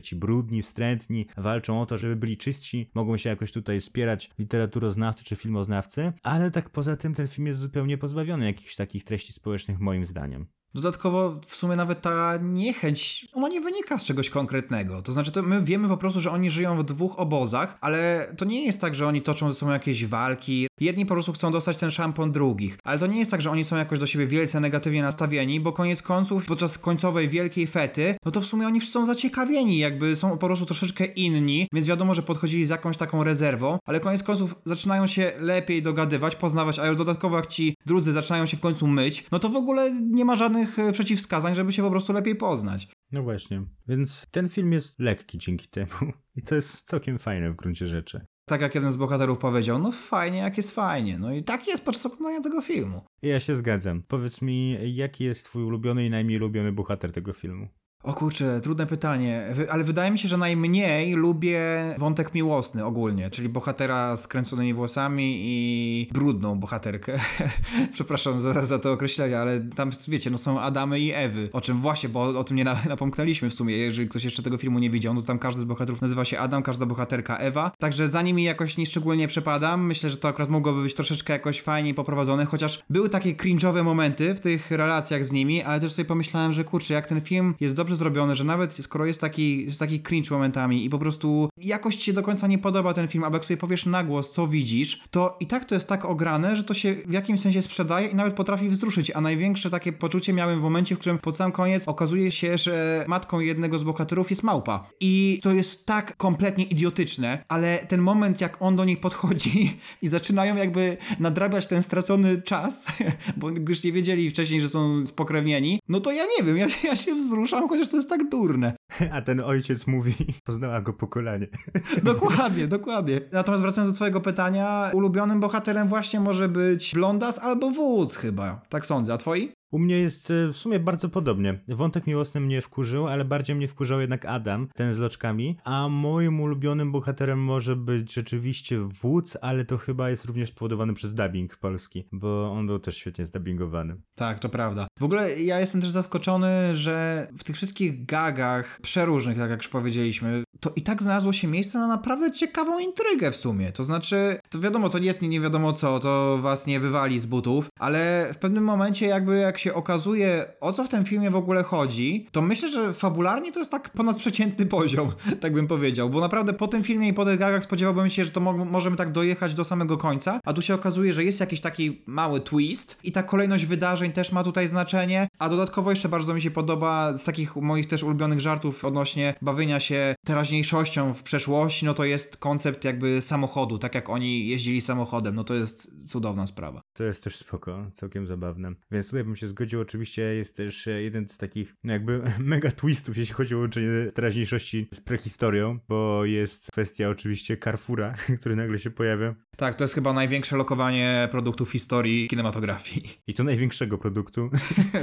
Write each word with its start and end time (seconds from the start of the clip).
ci 0.00 0.16
brudni, 0.16 0.62
wstrętni 0.62 1.26
walczą 1.36 1.71
o 1.80 1.86
to, 1.86 1.98
żeby 1.98 2.16
byli 2.16 2.36
czystsi, 2.36 2.90
mogą 2.94 3.16
się 3.16 3.30
jakoś 3.30 3.52
tutaj 3.52 3.80
wspierać 3.80 4.30
literaturoznawcy 4.38 5.24
czy 5.24 5.36
filmoznawcy, 5.36 6.12
ale 6.22 6.50
tak 6.50 6.70
poza 6.70 6.96
tym 6.96 7.14
ten 7.14 7.28
film 7.28 7.46
jest 7.46 7.58
zupełnie 7.58 7.98
pozbawiony 7.98 8.46
jakichś 8.46 8.76
takich 8.76 9.04
treści 9.04 9.32
społecznych 9.32 9.78
moim 9.80 10.04
zdaniem. 10.04 10.46
Dodatkowo 10.74 11.40
w 11.46 11.54
sumie 11.54 11.76
nawet 11.76 12.02
ta 12.02 12.38
niechęć, 12.42 13.26
ona 13.32 13.48
nie 13.48 13.60
wynika 13.60 13.98
z 13.98 14.04
czegoś 14.04 14.30
konkretnego. 14.30 15.02
To 15.02 15.12
znaczy, 15.12 15.32
to 15.32 15.42
my 15.42 15.62
wiemy 15.62 15.88
po 15.88 15.96
prostu, 15.96 16.20
że 16.20 16.30
oni 16.30 16.50
żyją 16.50 16.78
w 16.78 16.84
dwóch 16.84 17.18
obozach, 17.18 17.78
ale 17.80 18.32
to 18.36 18.44
nie 18.44 18.66
jest 18.66 18.80
tak, 18.80 18.94
że 18.94 19.06
oni 19.06 19.22
toczą 19.22 19.48
ze 19.48 19.54
sobą 19.54 19.72
jakieś 19.72 20.06
walki. 20.06 20.66
Jedni 20.80 21.06
po 21.06 21.14
prostu 21.14 21.32
chcą 21.32 21.52
dostać 21.52 21.76
ten 21.76 21.90
szampon 21.90 22.32
drugich. 22.32 22.78
Ale 22.84 22.98
to 22.98 23.06
nie 23.06 23.18
jest 23.18 23.30
tak, 23.30 23.42
że 23.42 23.50
oni 23.50 23.64
są 23.64 23.76
jakoś 23.76 23.98
do 23.98 24.06
siebie 24.06 24.26
wielce 24.26 24.60
negatywnie 24.60 25.02
nastawieni, 25.02 25.60
bo 25.60 25.72
koniec 25.72 26.02
końców, 26.02 26.46
podczas 26.46 26.78
końcowej 26.78 27.28
wielkiej 27.28 27.66
fety, 27.66 28.16
no 28.24 28.30
to 28.30 28.40
w 28.40 28.44
sumie 28.44 28.66
oni 28.66 28.80
są 28.80 29.06
zaciekawieni, 29.06 29.78
jakby 29.78 30.16
są 30.16 30.30
po 30.30 30.46
prostu 30.46 30.66
troszeczkę 30.66 31.04
inni, 31.04 31.68
więc 31.72 31.86
wiadomo, 31.86 32.14
że 32.14 32.22
podchodzili 32.22 32.64
z 32.64 32.68
jakąś 32.68 32.96
taką 32.96 33.24
rezerwą, 33.24 33.78
ale 33.86 34.00
koniec 34.00 34.22
końców 34.22 34.54
zaczynają 34.64 35.06
się 35.06 35.32
lepiej 35.40 35.82
dogadywać, 35.82 36.36
poznawać, 36.36 36.78
a 36.78 36.86
już 36.86 36.96
dodatkowo 36.96 37.36
jak 37.36 37.46
ci 37.46 37.76
drudzy 37.86 38.12
zaczynają 38.12 38.46
się 38.46 38.56
w 38.56 38.60
końcu 38.60 38.86
myć, 38.86 39.24
no 39.32 39.38
to 39.38 39.48
w 39.48 39.56
ogóle 39.56 39.90
nie 40.02 40.24
ma 40.24 40.36
żadnych 40.36 40.61
żadnych 40.62 40.78
e, 40.78 40.92
przeciwwskazań, 40.92 41.54
żeby 41.54 41.72
się 41.72 41.82
po 41.82 41.90
prostu 41.90 42.12
lepiej 42.12 42.36
poznać. 42.36 42.88
No 43.12 43.22
właśnie. 43.22 43.62
Więc 43.88 44.26
ten 44.30 44.48
film 44.48 44.72
jest 44.72 45.00
lekki 45.00 45.38
dzięki 45.38 45.68
temu. 45.68 46.12
I 46.36 46.42
to 46.42 46.54
jest 46.54 46.86
całkiem 46.86 47.18
fajne 47.18 47.50
w 47.50 47.56
gruncie 47.56 47.86
rzeczy. 47.86 48.26
Tak 48.48 48.60
jak 48.60 48.74
jeden 48.74 48.92
z 48.92 48.96
bohaterów 48.96 49.38
powiedział, 49.38 49.78
no 49.78 49.92
fajnie 49.92 50.38
jak 50.38 50.56
jest 50.56 50.70
fajnie. 50.70 51.18
No 51.18 51.32
i 51.32 51.44
tak 51.44 51.68
jest 51.68 51.84
podczas 51.84 52.06
oglądania 52.06 52.40
tego 52.40 52.62
filmu. 52.62 53.02
Ja 53.22 53.40
się 53.40 53.56
zgadzam. 53.56 54.02
Powiedz 54.08 54.42
mi, 54.42 54.78
jaki 54.94 55.24
jest 55.24 55.44
twój 55.44 55.64
ulubiony 55.64 56.06
i 56.06 56.10
najmniej 56.10 56.38
ulubiony 56.38 56.72
bohater 56.72 57.12
tego 57.12 57.32
filmu? 57.32 57.68
O 58.02 58.12
kurczę, 58.12 58.60
trudne 58.60 58.86
pytanie, 58.86 59.54
ale 59.70 59.84
wydaje 59.84 60.10
mi 60.10 60.18
się, 60.18 60.28
że 60.28 60.36
najmniej 60.36 61.12
lubię 61.12 61.60
wątek 61.98 62.34
miłosny 62.34 62.84
ogólnie, 62.84 63.30
czyli 63.30 63.48
bohatera 63.48 64.16
z 64.16 64.26
kręconymi 64.26 64.74
włosami 64.74 65.40
i 65.42 66.08
brudną 66.12 66.58
bohaterkę. 66.58 67.18
Przepraszam 67.94 68.40
za, 68.40 68.66
za 68.66 68.78
to 68.78 68.92
określenie, 68.92 69.38
ale 69.38 69.60
tam 69.60 69.90
wiecie, 70.08 70.30
no 70.30 70.38
są 70.38 70.60
Adamy 70.60 71.00
i 71.00 71.12
Ewy, 71.12 71.48
o 71.52 71.60
czym 71.60 71.80
właśnie, 71.80 72.08
bo 72.08 72.22
o 72.22 72.44
tym 72.44 72.56
nie 72.56 72.64
napomknęliśmy 72.64 73.50
w 73.50 73.54
sumie, 73.54 73.76
jeżeli 73.76 74.08
ktoś 74.08 74.24
jeszcze 74.24 74.42
tego 74.42 74.56
filmu 74.56 74.78
nie 74.78 74.90
widział, 74.90 75.14
no 75.14 75.20
to 75.20 75.26
tam 75.26 75.38
każdy 75.38 75.60
z 75.60 75.64
bohaterów 75.64 76.02
nazywa 76.02 76.24
się 76.24 76.38
Adam, 76.38 76.62
każda 76.62 76.86
bohaterka 76.86 77.36
Ewa, 77.36 77.72
także 77.78 78.08
za 78.08 78.22
nimi 78.22 78.44
jakoś 78.44 78.76
nieszczególnie 78.76 79.28
przepadam, 79.28 79.86
myślę, 79.86 80.10
że 80.10 80.16
to 80.16 80.28
akurat 80.28 80.50
mogłoby 80.50 80.82
być 80.82 80.94
troszeczkę 80.94 81.32
jakoś 81.32 81.60
fajniej 81.60 81.94
poprowadzone, 81.94 82.44
chociaż 82.44 82.82
były 82.90 83.08
takie 83.08 83.34
cringe'owe 83.34 83.84
momenty 83.84 84.34
w 84.34 84.40
tych 84.40 84.70
relacjach 84.70 85.24
z 85.24 85.32
nimi, 85.32 85.62
ale 85.62 85.80
też 85.80 85.92
sobie 85.92 86.06
pomyślałem, 86.06 86.52
że 86.52 86.64
kurczę, 86.64 86.94
jak 86.94 87.06
ten 87.06 87.20
film 87.20 87.54
jest 87.60 87.76
dobrze 87.76 87.91
dobrze 87.92 88.02
zrobione, 88.12 88.36
że 88.36 88.44
nawet 88.44 88.72
skoro 88.72 89.06
jest 89.06 89.20
taki, 89.20 89.64
jest 89.64 89.78
taki 89.78 90.00
cringe 90.00 90.30
momentami 90.30 90.84
i 90.84 90.90
po 90.90 90.98
prostu 90.98 91.48
jakoś 91.56 91.96
ci 91.96 92.04
się 92.04 92.12
do 92.12 92.22
końca 92.22 92.46
nie 92.46 92.58
podoba 92.58 92.94
ten 92.94 93.08
film, 93.08 93.24
albo 93.24 93.36
jak 93.36 93.44
sobie 93.44 93.56
powiesz 93.56 93.86
na 93.86 94.04
głos, 94.04 94.30
co 94.30 94.46
widzisz, 94.46 95.02
to 95.10 95.36
i 95.40 95.46
tak 95.46 95.64
to 95.64 95.74
jest 95.74 95.88
tak 95.88 96.04
ograne, 96.04 96.56
że 96.56 96.64
to 96.64 96.74
się 96.74 96.94
w 97.06 97.12
jakimś 97.12 97.40
sensie 97.40 97.62
sprzedaje 97.62 98.08
i 98.08 98.14
nawet 98.14 98.34
potrafi 98.34 98.68
wzruszyć, 98.68 99.10
a 99.14 99.20
największe 99.20 99.70
takie 99.70 99.92
poczucie 99.92 100.32
miałem 100.32 100.60
w 100.60 100.62
momencie, 100.62 100.94
w 100.94 100.98
którym 100.98 101.18
pod 101.18 101.36
sam 101.36 101.52
koniec 101.52 101.88
okazuje 101.88 102.30
się, 102.30 102.58
że 102.58 103.04
matką 103.08 103.40
jednego 103.40 103.78
z 103.78 103.82
bohaterów 103.82 104.30
jest 104.30 104.42
małpa. 104.42 104.90
I 105.00 105.40
to 105.42 105.52
jest 105.52 105.86
tak 105.86 106.16
kompletnie 106.16 106.64
idiotyczne, 106.64 107.44
ale 107.48 107.78
ten 107.88 108.00
moment, 108.00 108.40
jak 108.40 108.62
on 108.62 108.76
do 108.76 108.84
niej 108.84 108.96
podchodzi 108.96 109.76
i 110.02 110.08
zaczynają 110.08 110.56
jakby 110.56 110.96
nadrabiać 111.20 111.66
ten 111.66 111.82
stracony 111.82 112.42
czas, 112.42 112.86
bo 113.36 113.50
gdyż 113.50 113.84
nie 113.84 113.92
wiedzieli 113.92 114.30
wcześniej, 114.30 114.60
że 114.60 114.68
są 114.68 115.06
spokrewnieni, 115.06 115.80
no 115.88 116.00
to 116.00 116.12
ja 116.12 116.24
nie 116.38 116.46
wiem, 116.46 116.56
ja, 116.56 116.66
ja 116.84 116.96
się 116.96 117.14
wzruszam, 117.14 117.68
chociaż 117.82 117.90
to 117.90 117.96
jest 117.96 118.08
tak 118.08 118.28
durne. 118.28 118.72
A 119.12 119.22
ten 119.22 119.40
ojciec 119.40 119.86
mówi, 119.86 120.14
poznała 120.44 120.80
go 120.80 120.92
pokolenie. 120.92 121.46
Dokładnie, 122.02 122.66
dokładnie. 122.66 123.20
Natomiast 123.32 123.62
wracając 123.62 123.92
do 123.92 123.96
twojego 123.96 124.20
pytania, 124.20 124.90
ulubionym 124.94 125.40
bohaterem 125.40 125.88
właśnie 125.88 126.20
może 126.20 126.48
być 126.48 126.92
Blondas 126.94 127.38
albo 127.38 127.70
Wódz 127.70 128.16
chyba. 128.16 128.62
Tak 128.68 128.86
sądzę. 128.86 129.14
A 129.14 129.16
twoi? 129.16 129.52
U 129.72 129.78
mnie 129.78 129.98
jest 129.98 130.30
e, 130.30 130.48
w 130.48 130.56
sumie 130.56 130.80
bardzo 130.80 131.08
podobnie. 131.08 131.58
Wątek 131.68 132.06
miłosny 132.06 132.40
mnie 132.40 132.62
wkurzył, 132.62 133.08
ale 133.08 133.24
bardziej 133.24 133.56
mnie 133.56 133.68
wkurzał 133.68 134.00
jednak 134.00 134.24
Adam, 134.24 134.68
ten 134.74 134.94
z 134.94 134.98
loczkami. 134.98 135.56
A 135.64 135.88
moim 135.88 136.40
ulubionym 136.40 136.92
bohaterem 136.92 137.38
może 137.38 137.76
być 137.76 138.14
rzeczywiście 138.14 138.78
wódz, 138.78 139.36
ale 139.42 139.66
to 139.66 139.78
chyba 139.78 140.10
jest 140.10 140.24
również 140.24 140.48
spowodowany 140.48 140.94
przez 140.94 141.14
dubbing 141.14 141.56
polski, 141.56 142.04
bo 142.12 142.52
on 142.52 142.66
był 142.66 142.78
też 142.78 142.96
świetnie 142.96 143.24
zdubbingowany. 143.24 143.96
Tak, 144.14 144.38
to 144.38 144.48
prawda. 144.48 144.86
W 145.00 145.04
ogóle 145.04 145.40
ja 145.40 145.60
jestem 145.60 145.80
też 145.80 145.90
zaskoczony, 145.90 146.76
że 146.76 147.28
w 147.38 147.44
tych 147.44 147.56
wszystkich 147.56 148.06
gagach 148.06 148.80
przeróżnych, 148.82 149.38
tak 149.38 149.50
jak 149.50 149.60
już 149.60 149.68
powiedzieliśmy, 149.68 150.44
to 150.60 150.72
i 150.76 150.82
tak 150.82 151.02
znalazło 151.02 151.32
się 151.32 151.48
miejsce 151.48 151.78
na 151.78 151.86
naprawdę 151.86 152.32
ciekawą 152.32 152.78
intrygę 152.78 153.32
w 153.32 153.36
sumie. 153.36 153.72
To 153.72 153.84
znaczy, 153.84 154.38
to 154.50 154.60
wiadomo, 154.60 154.88
to 154.88 154.98
nie 154.98 155.06
jest 155.06 155.22
nie 155.22 155.40
wiadomo 155.40 155.72
co, 155.72 156.00
to 156.00 156.38
was 156.42 156.66
nie 156.66 156.80
wywali 156.80 157.18
z 157.18 157.26
butów, 157.26 157.68
ale 157.78 158.28
w 158.34 158.38
pewnym 158.38 158.64
momencie 158.64 159.06
jakby 159.06 159.36
jak 159.36 159.58
się 159.62 159.74
okazuje, 159.74 160.44
o 160.60 160.72
co 160.72 160.84
w 160.84 160.88
tym 160.88 161.04
filmie 161.04 161.30
w 161.30 161.36
ogóle 161.36 161.62
chodzi, 161.62 162.26
to 162.32 162.42
myślę, 162.42 162.68
że 162.68 162.94
fabularnie 162.94 163.52
to 163.52 163.58
jest 163.58 163.70
tak 163.70 163.90
ponadprzeciętny 163.90 164.66
poziom, 164.66 165.12
tak 165.40 165.52
bym 165.52 165.66
powiedział, 165.66 166.10
bo 166.10 166.20
naprawdę 166.20 166.52
po 166.52 166.68
tym 166.68 166.82
filmie 166.82 167.08
i 167.08 167.12
po 167.12 167.24
tych 167.24 167.38
gagach 167.38 167.64
spodziewałbym 167.64 168.10
się, 168.10 168.24
że 168.24 168.30
to 168.30 168.40
mo 168.40 168.52
możemy 168.52 168.96
tak 168.96 169.12
dojechać 169.12 169.54
do 169.54 169.64
samego 169.64 169.96
końca, 169.96 170.40
a 170.44 170.52
tu 170.52 170.62
się 170.62 170.74
okazuje, 170.74 171.12
że 171.12 171.24
jest 171.24 171.40
jakiś 171.40 171.60
taki 171.60 172.02
mały 172.06 172.40
twist 172.40 172.98
i 173.04 173.12
ta 173.12 173.22
kolejność 173.22 173.66
wydarzeń 173.66 174.12
też 174.12 174.32
ma 174.32 174.44
tutaj 174.44 174.68
znaczenie, 174.68 175.28
a 175.38 175.48
dodatkowo 175.48 175.90
jeszcze 175.90 176.08
bardzo 176.08 176.34
mi 176.34 176.42
się 176.42 176.50
podoba 176.50 177.16
z 177.16 177.24
takich 177.24 177.56
moich 177.56 177.86
też 177.86 178.02
ulubionych 178.02 178.40
żartów 178.40 178.84
odnośnie 178.84 179.34
bawienia 179.42 179.80
się 179.80 180.14
teraźniejszością 180.26 181.14
w 181.14 181.22
przeszłości, 181.22 181.86
no 181.86 181.94
to 181.94 182.04
jest 182.04 182.36
koncept 182.36 182.84
jakby 182.84 183.20
samochodu, 183.20 183.78
tak 183.78 183.94
jak 183.94 184.10
oni 184.10 184.48
jeździli 184.48 184.80
samochodem, 184.80 185.34
no 185.34 185.44
to 185.44 185.54
jest 185.54 185.90
cudowna 186.06 186.46
sprawa. 186.46 186.82
To 186.92 187.04
jest 187.04 187.24
też 187.24 187.36
spoko, 187.36 187.90
całkiem 187.92 188.26
zabawne. 188.26 188.72
Więc 188.90 189.06
tutaj 189.06 189.24
bym 189.24 189.36
się 189.36 189.48
zgodził. 189.52 189.80
Oczywiście 189.80 190.22
jest 190.22 190.56
też 190.56 190.88
e, 190.88 191.02
jeden 191.02 191.28
z 191.28 191.38
takich 191.38 191.74
no 191.84 191.92
jakby 191.92 192.22
mega 192.38 192.70
twistów, 192.70 193.16
jeśli 193.16 193.34
chodzi 193.34 193.54
o 193.54 193.58
łączenie 193.58 194.12
teraźniejszości 194.14 194.88
z 194.92 195.00
prehistorią, 195.00 195.78
bo 195.88 196.24
jest 196.24 196.70
kwestia 196.72 197.08
oczywiście 197.08 197.56
Carrefoura, 197.56 198.14
który 198.40 198.56
nagle 198.56 198.78
się 198.78 198.90
pojawia. 198.90 199.34
Tak, 199.56 199.74
to 199.74 199.84
jest 199.84 199.94
chyba 199.94 200.12
największe 200.12 200.56
lokowanie 200.56 201.28
produktów 201.30 201.72
historii 201.72 202.28
kinematografii. 202.28 203.02
I 203.26 203.34
to 203.34 203.44
największego 203.44 203.98
produktu. 203.98 204.50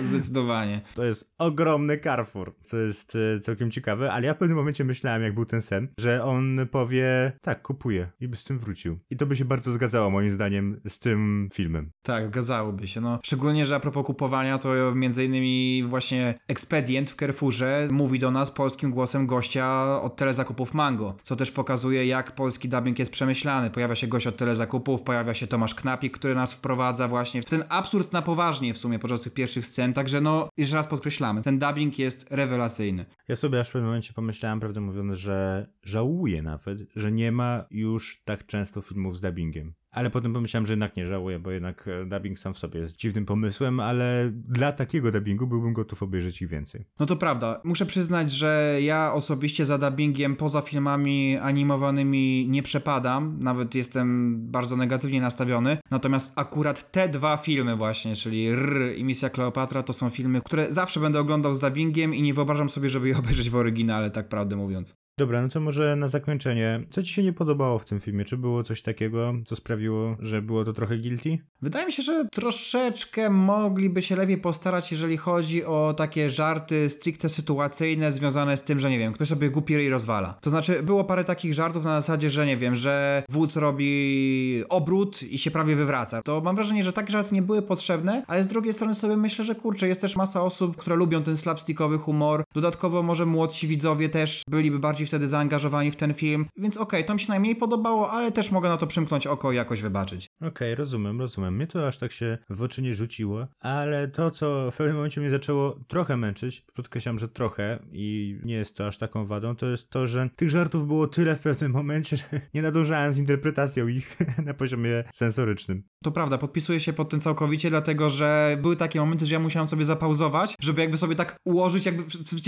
Zdecydowanie. 0.04 0.82
To 0.96 1.06
jest 1.06 1.34
ogromny 1.38 1.98
Carrefour, 1.98 2.56
co 2.64 2.78
jest 2.78 3.18
e, 3.36 3.40
całkiem 3.40 3.72
ciekawe, 3.72 4.12
ale 4.12 4.28
ja 4.28 4.34
w 4.34 4.38
pewnym 4.38 4.58
momencie 4.58 4.84
myślałem, 4.84 5.22
jak 5.22 5.34
był 5.34 5.46
ten 5.46 5.62
sen, 5.62 5.88
że 6.00 6.24
on 6.24 6.68
powie, 6.72 7.32
tak, 7.42 7.62
kupuję 7.62 8.08
i 8.20 8.28
by 8.28 8.38
z 8.38 8.44
tym 8.44 8.60
wrócił. 8.60 9.00
I 9.10 9.18
to 9.18 9.26
by 9.26 9.36
się 9.36 9.46
bardzo 9.46 9.72
zgadzało 9.72 10.10
moim 10.10 10.30
zdaniem 10.30 10.82
z 10.88 11.00
tym 11.00 11.48
filmem. 11.54 11.92
Tak, 12.02 12.28
zgadzałoby 12.28 12.88
się. 12.88 13.02
No, 13.02 13.20
szczególnie, 13.24 13.66
że 13.66 13.76
a 13.76 13.80
propos 13.80 14.06
kupowania, 14.06 14.39
to 14.62 14.96
między 14.96 15.26
innymi 15.26 15.84
właśnie 15.88 16.34
ekspedient 16.48 17.10
w 17.10 17.16
Carrefourze 17.16 17.88
mówi 17.92 18.20
do 18.20 18.32
nas 18.32 18.52
polskim 18.52 18.92
głosem 18.92 19.28
gościa 19.28 20.02
od 20.02 20.16
telezakupów 20.16 20.74
Mango, 20.74 21.16
co 21.24 21.36
też 21.36 21.52
pokazuje, 21.52 22.06
jak 22.06 22.36
polski 22.36 22.70
dubbing 22.70 23.00
jest 23.00 23.12
przemyślany. 23.12 23.70
Pojawia 23.70 23.96
się 23.96 24.08
gość 24.08 24.28
od 24.28 24.38
telezakupów, 24.38 25.02
pojawia 25.02 25.34
się 25.34 25.48
Tomasz 25.48 25.76
Knapik, 25.76 26.18
który 26.18 26.36
nas 26.36 26.54
wprowadza 26.54 27.08
właśnie 27.08 27.42
w 27.42 27.46
ten 27.46 27.64
absurd 27.70 28.14
na 28.14 28.22
poważnie 28.22 28.74
w 28.74 28.78
sumie 28.78 29.00
podczas 29.00 29.22
tych 29.22 29.34
pierwszych 29.34 29.66
scen, 29.66 29.94
także 29.94 30.22
no, 30.22 30.50
jeszcze 30.58 30.76
raz 30.76 30.88
podkreślamy, 30.88 31.42
ten 31.42 31.60
dubbing 31.60 32.00
jest 32.00 32.26
rewelacyjny. 32.32 33.06
Ja 33.28 33.36
sobie 33.36 33.60
aż 33.60 33.70
w 33.70 33.72
pewnym 33.72 33.88
momencie 33.88 34.14
pomyślałem, 34.14 34.60
prawdę 34.60 34.82
mówiąc, 34.82 35.20
że 35.20 35.68
żałuję 35.84 36.42
nawet, 36.42 36.80
że 36.96 37.12
nie 37.12 37.32
ma 37.32 37.66
już 37.72 38.22
tak 38.26 38.46
często 38.46 38.82
filmów 38.82 39.18
z 39.18 39.22
dubbingiem. 39.22 39.74
Ale 39.92 40.10
potem 40.10 40.34
pomyślałem, 40.34 40.68
że 40.68 40.74
jednak 40.74 40.96
nie 40.96 41.06
żałuję, 41.06 41.40
bo 41.40 41.52
jednak 41.52 41.88
e, 41.88 42.06
dubbing 42.06 42.40
sam 42.40 42.54
w 42.54 42.58
sobie 42.58 42.80
jest 42.80 42.96
dziwnym 42.96 43.26
pomysłem, 43.26 43.80
ale 43.80 44.30
dla 44.34 44.72
takiego 44.72 45.12
dubbingu 45.12 45.48
byłbym 45.48 45.74
gotów 45.74 46.04
obejrzeć 46.04 46.42
ich 46.42 46.50
więcej. 46.50 46.86
No 47.00 47.06
to 47.06 47.16
prawda. 47.16 47.62
Muszę 47.64 47.86
przyznać, 47.86 48.32
że 48.32 48.78
ja 48.82 49.14
osobiście 49.14 49.66
za 49.66 49.78
dubbingiem 49.78 50.36
poza 50.36 50.62
filmami 50.62 51.38
animowanymi 51.38 52.48
nie 52.50 52.64
przepadam. 52.64 53.40
Nawet 53.42 53.76
jestem 53.76 54.38
bardzo 54.52 54.76
negatywnie 54.76 55.22
nastawiony. 55.22 55.78
Natomiast 55.92 56.32
akurat 56.36 56.92
te 56.92 57.10
dwa 57.10 57.38
filmy 57.38 57.76
właśnie, 57.76 58.16
czyli 58.16 58.48
R 58.48 58.94
i 58.98 59.04
Misja 59.04 59.30
Kleopatra, 59.30 59.84
to 59.84 59.94
są 59.94 60.10
filmy, 60.10 60.42
które 60.42 60.74
zawsze 60.74 61.00
będę 61.00 61.20
oglądał 61.20 61.54
z 61.54 61.60
dubbingiem 61.60 62.16
i 62.16 62.22
nie 62.22 62.34
wyobrażam 62.34 62.70
sobie, 62.70 62.90
żeby 62.90 63.08
je 63.08 63.18
obejrzeć 63.18 63.50
w 63.50 63.56
oryginale, 63.56 64.12
tak 64.12 64.30
prawdę 64.30 64.56
mówiąc. 64.56 64.96
Dobra, 65.20 65.42
no 65.42 65.50
to 65.50 65.60
może 65.60 65.96
na 65.96 66.08
zakończenie, 66.08 66.84
co 66.90 67.04
ci 67.04 67.14
się 67.14 67.24
nie 67.24 67.34
podobało 67.34 67.80
w 67.80 67.86
tym 67.86 68.00
filmie? 68.00 68.26
Czy 68.26 68.38
było 68.38 68.64
coś 68.64 68.82
takiego, 68.82 69.34
co 69.46 69.56
sprawiło, 69.56 70.16
że 70.20 70.42
było 70.42 70.66
to 70.66 70.74
trochę 70.74 70.98
guilty? 70.98 71.38
Wydaje 71.62 71.86
mi 71.86 71.94
się, 71.94 72.04
że 72.04 72.26
troszeczkę 72.32 73.30
mogliby 73.30 74.02
się 74.02 74.16
lepiej 74.16 74.38
postarać, 74.38 74.92
jeżeli 74.92 75.18
chodzi 75.18 75.66
o 75.66 75.94
takie 75.98 76.30
żarty 76.30 76.90
stricte 76.90 77.30
sytuacyjne 77.30 78.12
związane 78.12 78.58
z 78.58 78.64
tym, 78.64 78.80
że 78.80 78.90
nie 78.90 79.00
wiem, 79.00 79.14
ktoś 79.14 79.28
sobie 79.28 79.50
głupi 79.50 79.76
ryj 79.76 79.90
rozwala. 79.90 80.38
To 80.42 80.50
znaczy, 80.50 80.84
było 80.84 81.04
parę 81.04 81.24
takich 81.24 81.54
żartów 81.54 81.84
na 81.84 82.02
zasadzie, 82.02 82.30
że 82.30 82.46
nie 82.46 82.58
wiem, 82.58 82.76
że 82.76 83.24
wódz 83.30 83.56
robi 83.56 84.64
obrót 84.70 85.24
i 85.24 85.38
się 85.38 85.52
prawie 85.52 85.76
wywraca. 85.76 86.22
To 86.22 86.42
mam 86.42 86.56
wrażenie, 86.56 86.84
że 86.84 86.94
takie 86.94 87.12
żarty 87.12 87.36
nie 87.36 87.42
były 87.42 87.62
potrzebne, 87.62 88.24
ale 88.28 88.44
z 88.44 88.48
drugiej 88.48 88.74
strony 88.74 88.96
sobie 88.96 89.18
myślę, 89.18 89.46
że 89.46 89.56
kurczę, 89.56 89.88
jest 89.88 90.02
też 90.02 90.16
masa 90.16 90.44
osób, 90.44 90.78
które 90.78 90.96
lubią 90.96 91.24
ten 91.24 91.38
slapstickowy 91.38 91.98
humor. 91.98 92.44
Dodatkowo 92.54 93.04
może 93.04 93.26
młodsi 93.26 93.68
widzowie 93.68 94.10
też 94.10 94.44
byliby 94.50 94.80
bardziej 94.80 95.09
wtedy 95.10 95.28
zaangażowani 95.28 95.92
w 95.92 95.96
ten 95.96 96.14
film, 96.14 96.46
więc 96.58 96.78
okej, 96.78 97.00
okay, 97.00 97.08
to 97.08 97.14
mi 97.14 97.20
się 97.20 97.30
najmniej 97.30 97.56
podobało, 97.56 98.12
ale 98.12 98.32
też 98.32 98.52
mogę 98.52 98.70
na 98.70 98.78
to 98.78 98.88
przymknąć 98.88 99.28
oko 99.28 99.52
i 99.52 99.56
jakoś 99.56 99.82
wybaczyć. 99.82 100.30
Okej, 100.38 100.50
okay, 100.50 100.76
rozumiem, 100.76 101.20
rozumiem. 101.20 101.56
Mnie 101.56 101.68
to 101.68 101.88
aż 101.88 101.98
tak 101.98 102.12
się 102.12 102.38
w 102.50 102.62
oczy 102.62 102.82
nie 102.82 102.94
rzuciło, 102.94 103.48
ale 103.60 104.08
to, 104.08 104.32
co 104.32 104.72
w 104.72 104.76
pewnym 104.76 104.96
momencie 104.96 105.22
mnie 105.22 105.30
zaczęło 105.30 105.80
trochę 105.88 106.18
męczyć, 106.18 106.66
podkreślam, 106.74 107.20
że 107.20 107.28
trochę 107.28 107.80
i 107.92 108.40
nie 108.44 108.56
jest 108.56 108.76
to 108.76 108.88
aż 108.88 108.98
taką 108.98 109.26
wadą, 109.26 109.56
to 109.56 109.66
jest 109.66 109.90
to, 109.90 110.08
że 110.08 110.30
tych 110.36 110.50
żartów 110.50 110.88
było 110.88 111.08
tyle 111.08 111.36
w 111.36 111.40
pewnym 111.40 111.72
momencie, 111.72 112.18
że 112.18 112.24
nie 112.54 112.62
nadążałem 112.62 113.14
z 113.14 113.18
interpretacją 113.18 113.88
ich 113.88 114.18
na 114.46 114.54
poziomie 114.54 115.04
sensorycznym. 115.12 115.84
To 116.04 116.12
prawda, 116.12 116.38
podpisuję 116.38 116.80
się 116.80 116.94
pod 116.94 117.10
tym 117.10 117.20
całkowicie, 117.20 117.70
dlatego 117.70 118.10
że 118.10 118.58
były 118.62 118.76
takie 118.76 119.00
momenty, 119.00 119.26
że 119.26 119.36
ja 119.36 119.40
musiałem 119.40 119.68
sobie 119.68 119.86
zapauzować, 119.86 120.56
żeby 120.60 120.82
jakby 120.82 120.98
sobie 120.98 121.16
tak 121.16 121.38
ułożyć, 121.46 121.86
jakby 121.86 122.04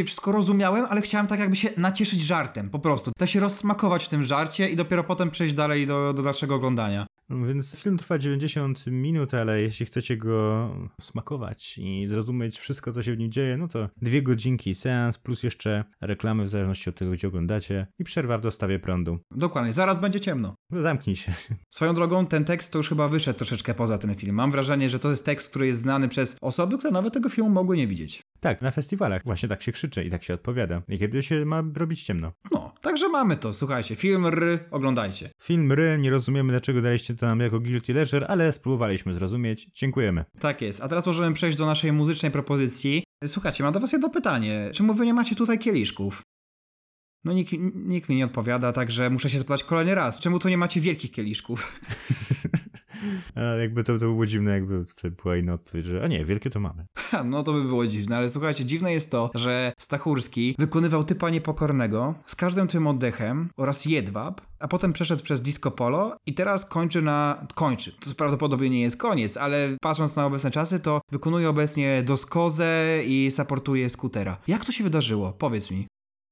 wszystko 0.05 0.31
rozumiałem, 0.31 0.85
ale 0.89 1.01
chciałem 1.01 1.27
tak 1.27 1.39
jakby 1.39 1.55
się 1.55 1.69
nacieszyć 1.77 2.21
żartem, 2.51 2.69
po 2.69 2.79
prostu. 2.79 3.11
Tak 3.17 3.29
się 3.29 3.39
rozsmakować 3.39 4.05
w 4.05 4.07
tym 4.07 4.23
żarcie 4.23 4.69
i 4.69 4.75
dopiero 4.75 5.03
potem 5.03 5.29
przejść 5.29 5.53
dalej 5.53 5.87
do, 5.87 6.13
do 6.13 6.23
dalszego 6.23 6.55
oglądania. 6.55 7.05
Więc 7.29 7.75
film 7.75 7.97
trwa 7.97 8.17
90 8.17 8.87
minut, 8.87 9.33
ale 9.33 9.61
jeśli 9.61 9.85
chcecie 9.85 10.17
go 10.17 10.69
smakować 11.01 11.77
i 11.77 12.07
zrozumieć 12.09 12.59
wszystko, 12.59 12.91
co 12.91 13.03
się 13.03 13.15
w 13.15 13.17
nim 13.17 13.31
dzieje, 13.31 13.57
no 13.57 13.67
to 13.67 13.89
dwie 14.01 14.21
godzinki 14.21 14.75
seans, 14.75 15.17
plus 15.17 15.43
jeszcze 15.43 15.83
reklamy 16.01 16.43
w 16.43 16.49
zależności 16.49 16.89
od 16.89 16.95
tego, 16.95 17.11
gdzie 17.11 17.27
oglądacie 17.27 17.87
i 17.99 18.03
przerwa 18.03 18.37
w 18.37 18.41
dostawie 18.41 18.79
prądu. 18.79 19.19
Dokładnie, 19.31 19.73
zaraz 19.73 19.99
będzie 19.99 20.19
ciemno. 20.19 20.55
No, 20.71 20.81
zamknij 20.81 21.15
się. 21.15 21.33
Swoją 21.75 21.93
drogą, 21.93 22.25
ten 22.25 22.45
tekst 22.45 22.71
to 22.71 22.79
już 22.79 22.89
chyba 22.89 23.07
wyszedł 23.07 23.37
troszeczkę 23.37 23.73
poza 23.73 23.97
ten 23.97 24.15
film. 24.15 24.35
Mam 24.35 24.51
wrażenie, 24.51 24.89
że 24.89 24.99
to 24.99 25.09
jest 25.09 25.25
tekst, 25.25 25.49
który 25.49 25.67
jest 25.67 25.79
znany 25.79 26.07
przez 26.07 26.35
osoby, 26.41 26.77
które 26.77 26.91
nawet 26.91 27.13
tego 27.13 27.29
filmu 27.29 27.49
mogły 27.49 27.77
nie 27.77 27.87
widzieć. 27.87 28.21
Tak, 28.43 28.61
na 28.61 28.71
festiwalach 28.71 29.21
właśnie 29.25 29.49
tak 29.49 29.61
się 29.61 29.71
krzyczy 29.71 30.03
i 30.03 30.09
tak 30.09 30.23
się 30.23 30.33
odpowiada. 30.33 30.81
I 30.89 30.99
kiedy 30.99 31.23
się 31.23 31.45
ma 31.45 31.63
robić 31.75 32.03
ciemno. 32.03 32.31
No, 32.51 32.73
także 32.81 33.09
mamy 33.09 33.37
to. 33.37 33.53
Słuchajcie, 33.53 33.95
film 33.95 34.25
R, 34.25 34.59
oglądajcie. 34.71 35.29
Film 35.43 35.71
R, 35.71 35.99
nie 35.99 36.11
rozumiemy 36.11 36.51
dlaczego 36.51 36.81
daliście 36.81 37.15
to 37.15 37.25
nam 37.25 37.39
jako 37.39 37.59
guilty 37.59 37.93
leisure, 37.93 38.27
ale 38.27 38.53
spróbowaliśmy 38.53 39.13
zrozumieć. 39.13 39.67
Dziękujemy. 39.73 40.25
Tak 40.39 40.61
jest. 40.61 40.81
A 40.81 40.87
teraz 40.87 41.07
możemy 41.07 41.33
przejść 41.33 41.57
do 41.57 41.65
naszej 41.65 41.91
muzycznej 41.91 42.31
propozycji. 42.31 43.03
Słuchajcie, 43.27 43.63
mam 43.63 43.73
do 43.73 43.79
was 43.79 43.91
jedno 43.91 44.09
pytanie. 44.09 44.69
Czemu 44.73 44.93
wy 44.93 45.05
nie 45.05 45.13
macie 45.13 45.35
tutaj 45.35 45.59
kieliszków? 45.59 46.21
No 47.23 47.33
nikt, 47.33 47.53
nikt 47.75 48.09
mi 48.09 48.15
nie 48.15 48.25
odpowiada, 48.25 48.71
także 48.71 49.09
muszę 49.09 49.29
się 49.29 49.37
zapytać 49.37 49.63
kolejny 49.63 49.95
raz. 49.95 50.19
Czemu 50.19 50.39
tu 50.39 50.49
nie 50.49 50.57
macie 50.57 50.81
wielkich 50.81 51.11
kieliszków? 51.11 51.79
Jakby 53.59 53.83
to, 53.83 53.93
to 53.93 53.99
było 53.99 54.25
dziwne, 54.25 54.51
jakby 54.51 54.85
to 55.01 55.11
była 55.23 55.37
inna 55.37 55.53
odpowiedź, 55.53 55.85
że 55.85 56.03
a 56.03 56.07
nie, 56.07 56.25
wielkie 56.25 56.49
to 56.49 56.59
mamy. 56.59 56.85
Ha, 57.11 57.23
no 57.23 57.43
to 57.43 57.53
by 57.53 57.63
było 57.63 57.87
dziwne, 57.87 58.17
ale 58.17 58.29
słuchajcie, 58.29 58.65
dziwne 58.65 58.93
jest 58.93 59.11
to, 59.11 59.31
że 59.35 59.73
Stachurski 59.79 60.55
wykonywał 60.59 61.03
typa 61.03 61.29
niepokornego 61.29 62.13
z 62.25 62.35
każdym 62.35 62.67
tym 62.67 62.87
oddechem 62.87 63.49
oraz 63.57 63.85
jedwab, 63.85 64.41
a 64.59 64.67
potem 64.67 64.93
przeszedł 64.93 65.23
przez 65.23 65.41
disco 65.41 65.71
polo 65.71 66.17
i 66.25 66.33
teraz 66.33 66.65
kończy 66.65 67.01
na... 67.01 67.47
kończy. 67.55 67.91
To 67.91 68.15
prawdopodobnie 68.17 68.69
nie 68.69 68.81
jest 68.81 68.97
koniec, 68.97 69.37
ale 69.37 69.69
patrząc 69.81 70.15
na 70.15 70.25
obecne 70.25 70.51
czasy, 70.51 70.79
to 70.79 71.01
wykonuje 71.11 71.49
obecnie 71.49 72.03
doskozę 72.03 73.01
i 73.05 73.31
supportuje 73.31 73.89
skutera. 73.89 74.37
Jak 74.47 74.65
to 74.65 74.71
się 74.71 74.83
wydarzyło? 74.83 75.33
Powiedz 75.33 75.71
mi. 75.71 75.87